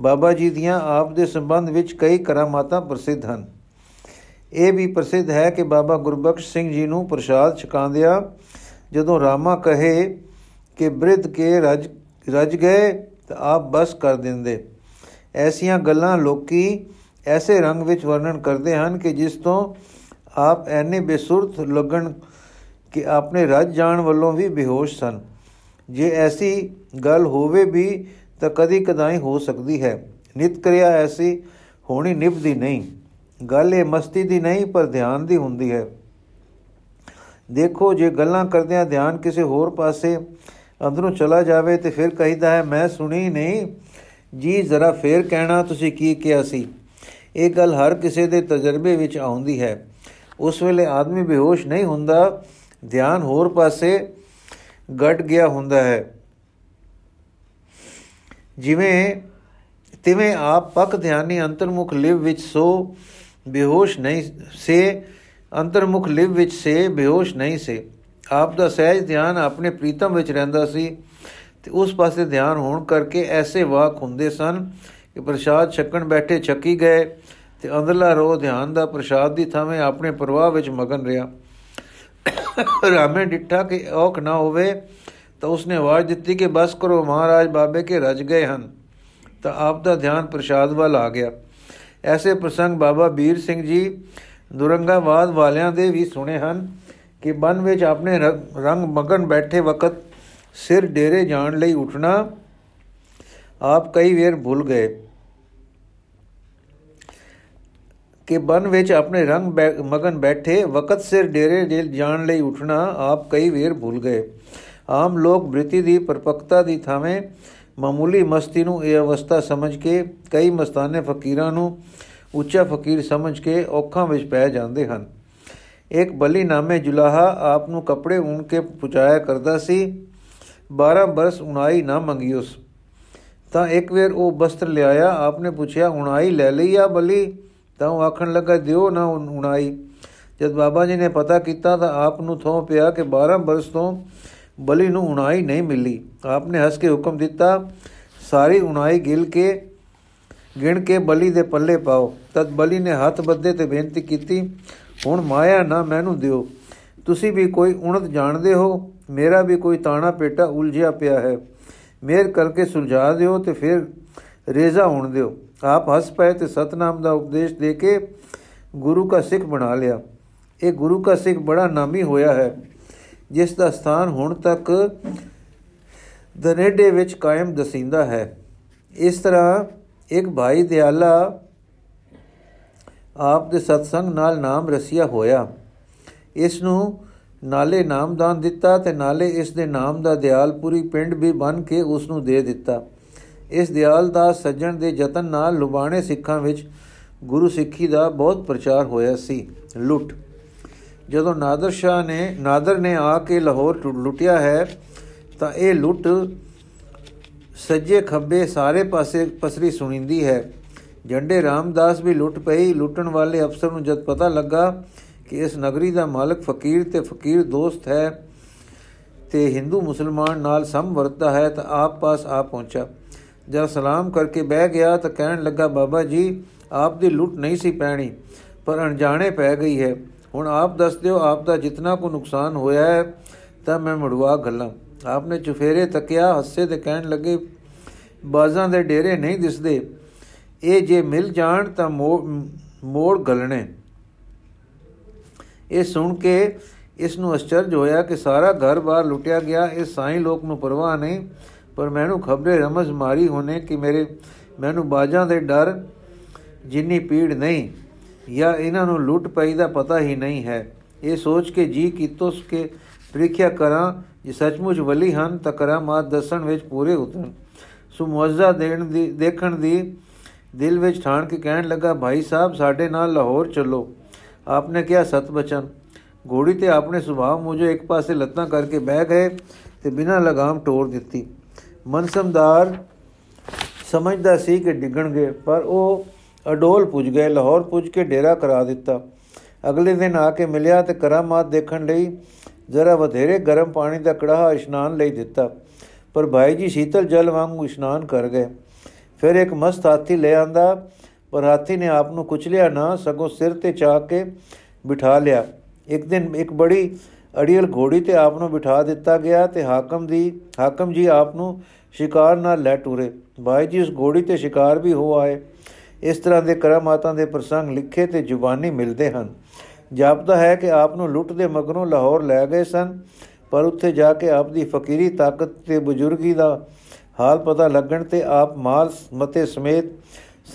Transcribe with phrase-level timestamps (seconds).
[0.00, 3.46] ਬਾਬਾ ਜੀ ਦੀਆਂ ਆਪ ਦੇ ਸੰਬੰਧ ਵਿੱਚ ਕਈ ਕਰਾਮਾਤਾਂ ਪ੍ਰਸਿੱਧ ਹਨ।
[4.52, 8.20] ਇਹ ਵੀ ਪ੍ਰਸਿੱਧ ਹੈ ਕਿ ਬਾਬਾ ਗੁਰਬਖਸ਼ ਸਿੰਘ ਜੀ ਨੂੰ ਪ੍ਰਸ਼ਾਦ ਛਕਾਉਂਦਿਆਂ
[8.92, 10.18] ਜਦੋਂ ਰਾਮਾ ਕਹੇ
[10.76, 11.88] ਕਿ ਬ੍ਰਿਧ ਕੇ ਰਜ
[12.30, 12.92] ਰਜ ਗਏ
[13.28, 14.64] ਤਾਂ ਆਪ ਬਸ ਕਰ ਦਿੰਦੇ।
[15.34, 16.86] ਐਸੀਆਂ ਗੱਲਾਂ ਲੋਕੀ
[17.26, 19.74] ਐਸੇ ਰੰਗ ਵਿੱਚ ਵਰਣਨ ਕਰਦੇ ਹਨ ਕਿ ਜਿਸ ਤੋਂ
[20.36, 22.12] ਆਪ ਐਨੇ ਬੇਸੁਰਤ ਲੱਗਣ
[22.92, 25.20] ਕਿ ਆਪਣੇ ਰਜ ਜਾਣ ਵੱਲੋਂ ਵੀ ਬੇਹੋਸ਼ ਸਨ।
[25.90, 26.70] ਜੇ ਐਸੀ
[27.04, 28.06] ਗੱਲ ਹੋਵੇ ਵੀ
[28.40, 31.42] ਤਾਂ ਕਦੀ ਕਦਾਈ ਹੋ ਸਕਦੀ ਹੈ। ਨਿਤ ਕਰਿਆ ਐਸੀ
[31.90, 32.82] ਹੋਣੀ ਨਿਭਦੀ ਨਹੀਂ।
[33.46, 35.86] ਗੱਲ ਇਹ ਮਸਤੀ ਦੀ ਨਹੀਂ, ਪਰ ਧਿਆਨ ਦੀ ਹੁੰਦੀ ਹੈ।
[37.50, 40.18] ਦੇਖੋ, ਜੇ ਗੱਲਾਂ ਕਰਦਿਆਂ ਧਿਆਨ ਕਿਸੇ ਹੋਰ ਪਾਸੇ
[40.86, 43.66] ਅੰਦਰੋਂ ਚਲਾ ਜਾਵੇ ਤੇ ਫਿਰ ਕਹੀਦਾ ਹੈ, ਮੈਂ ਸੁਣੀ ਨਹੀਂ।
[44.38, 46.68] ਜੀ, ਜ਼ਰਾ ਫੇਰ ਕਹਿਣਾ, ਤੁਸੀਂ ਕੀ ਕਿਹਾ ਸੀ?
[47.36, 49.86] ਇਹ ਗੱਲ ਹਰ ਕਿਸੇ ਦੇ ਤਜਰਬੇ ਵਿੱਚ ਆਉਂਦੀ ਹੈ।
[50.40, 52.44] ਉਸ ਵੇਲੇ ਆਦਮੀ ਬੇਹੋਸ਼ ਨਹੀਂ ਹੁੰਦਾ,
[52.90, 54.08] ਧਿਆਨ ਹੋਰ ਪਾਸੇ
[55.02, 56.14] ਗਟ ਗਿਆ ਹੁੰਦਾ ਹੈ।
[58.58, 59.16] ਜਿਵੇਂ,
[60.04, 62.96] ਤਿਵੇਂ ਆਪ ਪੱਕ ਧਿਆਨੀ ਅੰਤਰਮੁਖ ਲਿਵ ਵਿੱਚ ਸੋ
[63.48, 65.02] ਬੇਹੋਸ਼ ਨਹੀਂ, ਸੇ
[65.52, 67.86] ਅੰਤਰਮੁਖ ਲਿਵ ਵਿੱਚ ਸੇ, ਬੇਹੋਸ਼ ਨਹੀਂ ਸੇ।
[68.32, 70.96] ਆਪ ਦਾ ਸਹਿਜ ਧਿਆਨ ਆਪਣੇ ਪ੍ਰੀਤਮ ਵਿੱਚ ਰਹਿੰਦਾ ਸੀ
[71.64, 74.70] ਤੇ ਉਸ ਪਾਸੇ ਧਿਆਨ ਹੋਣ ਕਰਕੇ ਐਸੇ ਵਾਕ ਹੁੰਦੇ ਸਨ
[75.14, 77.04] ਕਿ ਪ੍ਰਸ਼ਾਦ ਛਕਣ ਬੈਠੇ ਛੱਕੀ ਗਏ
[77.62, 81.28] ਤੇ ਅੰਦਰਲਾ ਰੋ ਧਿਆਨ ਦਾ ਪ੍ਰਸ਼ਾਦ ਦੀ ਥਾਵੇਂ ਆਪਣੇ ਪ੍ਰਵਾਹ ਵਿੱਚ ਮਗਨ ਰਿਹਾ।
[82.94, 84.82] ਰਾਮੇ ਡਿੱਠਾ ਕਿ ਔਖ ਨਾ ਹੋਵੇ
[85.40, 88.70] ਤਾਂ ਉਸਨੇ ਆਵਾਜ਼ ਦਿੱਤੀ ਕਿ ਬਸ ਕਰੋ, ਮਹਾਰਾਜ ਬਾਬੇ ਕੇ ਰਜ ਗਏ ਹਨ।
[89.42, 91.32] ਤਾਂ ਆਪ ਦਾ ਧਿਆਨ ਪ੍ਰਸ਼ਾਦ ਵੱਲ ਆ ਗਿਆ।
[92.04, 93.98] ਐਸੇ ਪ੍ਰਸੰਗ ਬਾਬਾ ਵੀਰ ਸਿੰਘ ਜੀ
[94.56, 96.68] ਦੁਰੰਗਾਵਾਦ ਵਾਲਿਆਂ ਦੇ ਵੀ ਸੁਣੇ ਹਨ
[97.22, 98.18] ਕਿ ਬਨ ਵਿੱਚ ਆਪਣੇ
[98.56, 99.92] ਰੰਗ ਮਗਨ ਬੈਠੇ ਵਕਤ
[100.54, 102.30] ਸਿਰ ਡੇਰੇ ਜਾਣ ਲਈ ਉੱਠਣਾ
[103.62, 105.02] ਆਪ ਕਈ ਵੇਰ ਭੁੱਲ ਗਏ।
[108.26, 113.50] ਕਿ ਬਨ ਵਿੱਚ ਆਪਣੇ ਰੰਗ ਮਗਨ ਬੈਠੇ ਵਕਤ ਸਿਰ ਡੇਰੇ ਜਾਣ ਲਈ ਉੱਠਣਾ ਆਪ ਕਈ
[113.50, 114.30] ਵੇਰ ਭੁੱਲ ਗਏ।
[114.90, 117.22] ਆਮ ਲੋਕ ਬ੍ਰਿਤੀ ਦੀ ਪਰਪਕਤਾ ਦੀ ਥਾਵੇਂ
[117.78, 121.78] ਮਾਮੂਲੀ ਮਸਤੀ ਨੂੰ ਇਹ ਅਵਸਥਾ ਸਮਝ ਕੇ ਕਈ ਮਸਤਾਨੇ ਫਕੀਰਾਂ ਨੂੰ
[122.34, 125.06] ਉੱਚਾ ਫਕੀਰ ਸਮਝ ਕੇ ਔਖਾਂ ਵਿੱਚ ਪੈ ਜਾਂਦੇ ਹਨ।
[125.90, 130.06] ਇੱਕ ਬਲੀ ਨਾਮੇ ਜੁਲਾਹਾ ਆਪ ਨੂੰ ਕੱਪੜੇ ਉਣ ਕੇ ਪੁਚਾਇਆ ਕਰਦਾ ਸੀ
[130.72, 132.56] 12 ਬਰਸ ਉਣਾਈ ਨਾ ਮੰਗਿਓਸ।
[133.52, 137.38] ਤਾਂ ਇੱਕ ਵੇਰ ਉਹ ਬਸਤਰ ਲਿਆਇਆ, ਆਪਨੇ ਪੁੱਛਿਆ ਉਣਾਈ ਲੈ ਲਈ ਆ ਬਲੀ?
[137.78, 139.78] ਤਾਂ ਉਹ ਆਖਣ ਲੱਗਾ, ਦਿਓ ਨਾ ਉਣਾਈ
[140.40, 144.04] ਜਦ ਬਾਬਾ ਜੀ ਨੇ ਪਤਾ ਕੀਤਾ ਤਾਂ ਆਪ ਨੂੰ ਥੋਂ ਪਿਆ ਕਿ 12 ਬਰਸ ਤੋਂ
[144.60, 147.70] ਬਲੀ ਨੂੰ ਉਣਾਈ ਨਹੀਂ ਮਿਲੀ। ਆਪਨੇ ਹੱਸ ਕੇ ਹੁਕਮ ਦਿੱਤਾ,
[148.30, 149.69] ਸਾਰੀ ਉਣਾਈ ਗਿਲ ਕੇ
[150.56, 154.40] ਗਿਣ ਕੇ ਬਲੀ ਦੇ ਪੱਲੇ ਪਾਓ। ਤਦ ਬਲੀ ਨੇ ਹੱਥ ਬੱਦੇ ਤੇ ਬੇਨਤੀ ਕੀਤੀ,
[155.06, 156.46] ਹੁਣ ਮਾਇਆ ਨਾ ਮੈਨੂੰ ਦਿਓ।
[157.06, 158.90] ਤੁਸੀਂ ਵੀ ਕੋਈ ਉਣਤ ਜਾਣਦੇ ਹੋ?
[159.10, 161.36] ਮੇਰਾ ਵੀ ਕੋਈ ਤਾਣਾ ਪੇਟਾ ਉਲਝਿਆ ਪਿਆ ਹੈ।
[162.02, 163.86] ਮੇਰ ਕਰਕੇ ਸੁਲਝਾ ਦਿਓ ਤੇ ਫਿਰ
[164.48, 167.98] ਰੇਜ਼ਾ ਹੋਣ ਦਿਓ। ਆਪ ਹੱਸ ਪਏ ਤੇ ਸਤਨਾਮ ਦਾ ਉਪਦੇਸ਼ ਦੇ ਕੇ
[168.76, 170.00] ਗੁਰੂ ਦਾ ਸਿੱਖ ਬਣਾ ਲਿਆ।
[170.62, 172.56] ਇਹ ਗੁਰੂ ਦਾ ਸਿੱਖ ਬੜਾ ਨਾਮੀ ਹੋਇਆ ਹੈ,
[173.32, 174.70] ਜਿਸ ਦਾ ਸਥਾਨ ਹੁਣ ਤੱਕ
[176.36, 178.36] ਦਨੇਡੇ ਵਿੱਚ ਕਾਇਮ ਦਸਿੰਦਾ ਹੈ।
[178.96, 179.64] ਇਸ ਤਰ੍ਹਾਂ
[180.10, 181.40] ਇੱਕ ਭਾਈ ਦਿਆਲਾ
[183.16, 185.48] ਆਪ ਦੇ ਸਤਸੰਗ ਨਾਲ ਨਾਮ ਰਸੀਆ ਹੋਇਆ।
[186.36, 187.04] ਇਸ ਨੂੰ
[187.44, 192.08] ਨਾਲੇ ਨਾਮਦਾਨ ਦਿੱਤਾ ਤੇ ਨਾਲੇ ਇਸ ਦੇ ਨਾਮ ਦਾ ਦਿਆਲਪੁਰੀ ਪਿੰਡ ਵੀ ਬਨ ਕੇ ਉਸ
[192.08, 192.82] ਨੂੰ ਦੇ ਦਿੱਤਾ।
[193.50, 196.68] ਇਸ ਦਿਆਲ ਦਾ ਸੱਜਣ ਦੇ ਯਤਨ ਨਾਲ ਲੁਬਾਣੇ ਸਿੱਖਾਂ ਵਿੱਚ
[197.24, 200.14] ਗੁਰੂ ਸਿੱਖੀ ਦਾ ਬਹੁਤ ਪ੍ਰਚਾਰ ਹੋਇਆ ਸੀ। ਲੁੱਟ।
[201.08, 204.66] ਜਦੋਂ ਨਾਦਰ ਸ਼ਾਹ ਨੇ ਨਾਦਰ ਨੇ ਆ ਕੇ ਲਾਹੌਰ ਲੁੱਟਿਆ ਹੈ
[205.40, 206.08] ਤਾਂ ਇਹ ਲੁੱਟ
[207.68, 210.52] ਸੱਜੇ ਖੱਬੇ ਸਾਰੇ ਪਾਸੇ ਪਸਰੀ ਸੁਣੀਂਦੀ ਹੈ।
[211.06, 214.82] ਜੰਡੇ ਰਾਮਦਾਸ ਵੀ ਲੁੱਟ ਪਈ। ਲੁੱਟਣ ਵਾਲੇ ਅਫਸਰ ਨੂੰ ਜਦ ਪਤਾ ਲੱਗਾ
[215.28, 218.28] ਕਿ ਇਸ ਨਗਰੀ ਦਾ ਮਾਲਕ ਫਕੀਰ ਤੇ ਫਕੀਰ ਦੋਸਤ ਹੈ
[219.32, 222.86] ਤੇ ਹਿੰਦੂ ਮੁਸਲਮਾਨ ਨਾਲ ਸਮ ਵਰਤਦਾ ਹੈ, ਤਾਂ ਆਪ ਪਾਸ ਆ ਪਹੁੰਚਾ।
[223.48, 227.70] ਜਦ ਸਲਾਮ ਕਰਕੇ ਬਹਿ ਗਿਆ ਤਾਂ ਕਹਿਣ ਲੱਗਾ, ਬਾਬਾ ਜੀ, ਆਪ ਦੀ ਲੁੱਟ ਨਹੀਂ ਸੀ
[227.70, 228.10] ਪੈਣੀ,
[228.66, 229.94] ਪਰ ਅਣਜਾਣੇ ਪੈ ਗਈ ਹੈ।
[230.34, 233.14] ਹੁਣ ਆਪ ਦੱਸ ਦਿਓ, ਆਪ ਦਾ ਜਿੰਨਾ ਕੋ ਨੁਕਸਾਨ ਹੋਇਆ ਹੈ,
[233.66, 234.70] ਤਾਂ ਮੈਂ ਮੜਵਾ ਗੱਲਾਂ
[235.06, 237.38] ਆਪਨੇ ਚੁਫੇਰੇ ਤੱਕਿਆ, ਹੱਸੇ ਤੇ ਕਹਿਣ ਲੱਗੇ,
[238.26, 239.80] ਬਾਜ਼ਾਂ ਦੇ ਡੇਰੇ ਨਹੀਂ ਦਿਸਦੇ।
[240.62, 243.66] ਇਹ ਜੇ ਮਿਲ ਜਾਣ ਤਾਂ ਮੋੜ ਗਲਣੇ।
[245.70, 246.58] ਇਹ ਸੁਣ ਕੇ
[246.98, 251.20] ਇਸ ਨੂੰ ਅਚਰਜ ਹੋਇਆ ਕਿ ਸਾਰਾ ਘਰ-ਬਾਰ ਲੁੱਟਿਆ ਗਿਆ। ਇਹ ਸਾਈਂ ਲੋਕ ਨੂੰ ਪਰਵਾਹ ਨਹੀਂ,
[251.76, 254.06] ਪਰ ਮੈਨੂੰ ਖਬਰੇ ਰਮਜ਼ ਮਾਰੀ ਹੋਣੇ ਕਿ ਮੇਰੇ,
[254.60, 255.72] ਮੈਨੂੰ ਬਾਜਾਂ ਦੇ ਡਰ
[256.66, 257.68] ਜਿੰਨੀ ਪੀੜ ਨਹੀਂ,
[258.34, 262.30] ਜਾਂ ਇਹਨਾਂ ਨੂੰ ਲੁੱਟ ਪਈ ਦਾ ਪਤਾ ਹੀ ਨਹੀਂ ਹੈ। ਇਹ ਸੋਚ ਕੇ ਜੀ ਕੀਤੋ
[262.50, 262.68] ਕਿ
[263.12, 263.92] ਪ੍ਰੀਖਿਆ ਕਰਾਂ
[264.24, 267.32] ਜੇ ਸੱਚਮੁੱਚ ਵਲੀ ਹਨ, ਤਾਂ ਕਰਾਮਾਤ ਦੱਸਣ ਵਿੱਚ ਪੂਰੇ ਉਤਰਨ।
[267.90, 269.96] ਸੋ ਮੁਅੱਜ਼ਾ ਦੇਣ ਦੀ, ਦੇਖਣ ਦੀ
[270.56, 273.88] ਦਿਲ ਵਿੱਚ ਠਾਣ ਕੇ ਕਹਿਣ ਲੱਗਾ, ਭਾਈ ਸਾਹਿਬ, ਸਾਡੇ ਨਾਲ ਲਾਹੌਰ ਚੱਲੋ।
[274.48, 275.68] ਆਪਨੇ ਕਿਹਾ, ਸਤ ਬਚਨ।
[276.32, 279.28] ਘੋੜੀ ਤੇ ਆਪਣੇ ਸੁਭਾਅ ਮੁਝੇ ਇੱਕ ਪਾਸੇ ਲੱਤਾਂ ਕਰਕੇ ਬਹਿ ਗਏ
[279.82, 281.26] ਤੇ ਬਿਨਾਂ ਲਗਾਮ ਟੋਰ ਦਿੱਤੀ।
[281.86, 282.76] ਮਨਸਮਦਾਰ
[283.92, 286.06] ਸਮਝਦਾ ਸੀ ਕਿ ਡਿੱਗਣਗੇ ਪਰ ਉਹ
[286.52, 289.00] ਅਡੋਲ ਪੁੱਜ ਗਏ, ਲਾਹੌਰ ਪੁੱਜ ਕੇ ਡੇਰਾ ਕਰਾ ਦਿੱਤਾ।
[289.70, 292.16] ਅਗਲੇ ਦਿਨ ਆ ਕੇ ਮਿਲਿਆ ਤੇ ਕਰਾਮਾਤ ਦੇਖਣ ਲਈ
[292.70, 295.50] ਜ਼ਰਾ ਵਧੇਰੇ ਗਰਮ ਪਾਣੀ ਦਾ ਕੜਾਹਾ ਇਸ਼ਨਾਨ ਲਈ ਦਿੱਤਾ।
[296.14, 298.46] ਪਰ ਭਾਈ ਜੀ ਸ਼ੀਤਲ ਜਲ ਵਾਂਗੂ ਇਸ਼ਨਾਨ ਕਰ ਗਏ।
[299.20, 300.86] ਫਿਰ ਇੱਕ ਮਸਤ ਹਾਥੀ ਲੈ ਆਂਦਾ,
[301.30, 304.24] ਪਰ ਹਾਥੀ ਨੇ ਆਪ ਨੂੰ ਕੁਚਲਿਆ ਨਾ, ਸਗੋਂ ਸਿਰ ਤੇ ਚਾ ਕੇ
[304.86, 305.46] ਬਿਠਾ ਲਿਆ।
[305.88, 306.98] ਇੱਕ ਦਿਨ ਇੱਕ ਬੜੀ
[307.40, 311.62] ਅੜੀਲ ਘੋੜੀ ਤੇ ਆਪ ਨੂੰ ਬਿਠਾ ਦਿੱਤਾ ਗਿਆ ਤੇ ਹਾਕਮ ਦੀ, ਹਾਕਮ ਜੀ ਆਪ ਨੂੰ
[311.92, 313.10] ਸ਼ਿਕਾਰ ਨਾਲ ਲੈ ਟੁਰੇ।
[313.44, 315.40] ਭਾਈ ਜੀ ਉਸ ਘੋੜੀ ਤੇ ਸ਼ਿਕਾਰ ਵੀ ਹੋ ਆਏ।
[316.02, 319.28] ਇਸ ਤਰ੍ਹਾਂ ਦੇ ਕਰਾਮਾਤਾਂ ਦੇ ਪ੍ਰਸੰਗ ਲਿਖੇ ਤੇ ਜ਼ੁਬਾਨੀ ਮਿਲਦੇ ਹਨ।
[319.92, 322.98] ਜਾਪਦਾ ਹੈ ਕਿ ਆਪ ਨੂੰ ਲੁੱਟ ਦੇ ਮਗਰੋਂ ਲਾਹੌਰ ਲੈ ਗਏ ਸਨ,
[323.50, 326.66] ਪਰ ਉੱਥੇ ਜਾ ਕੇ ਆਪ ਦੀ ਫਕੀਰੀ ਤਾਕਤ ਤੇ ਬਜ਼ੁਰਗੀ ਦਾ
[327.20, 329.84] ਹਾਲ ਪਤਾ ਲੱਗਣ ਤੇ ਆਪ ਮਾਲ ਮਤੇ ਸਮੇਤ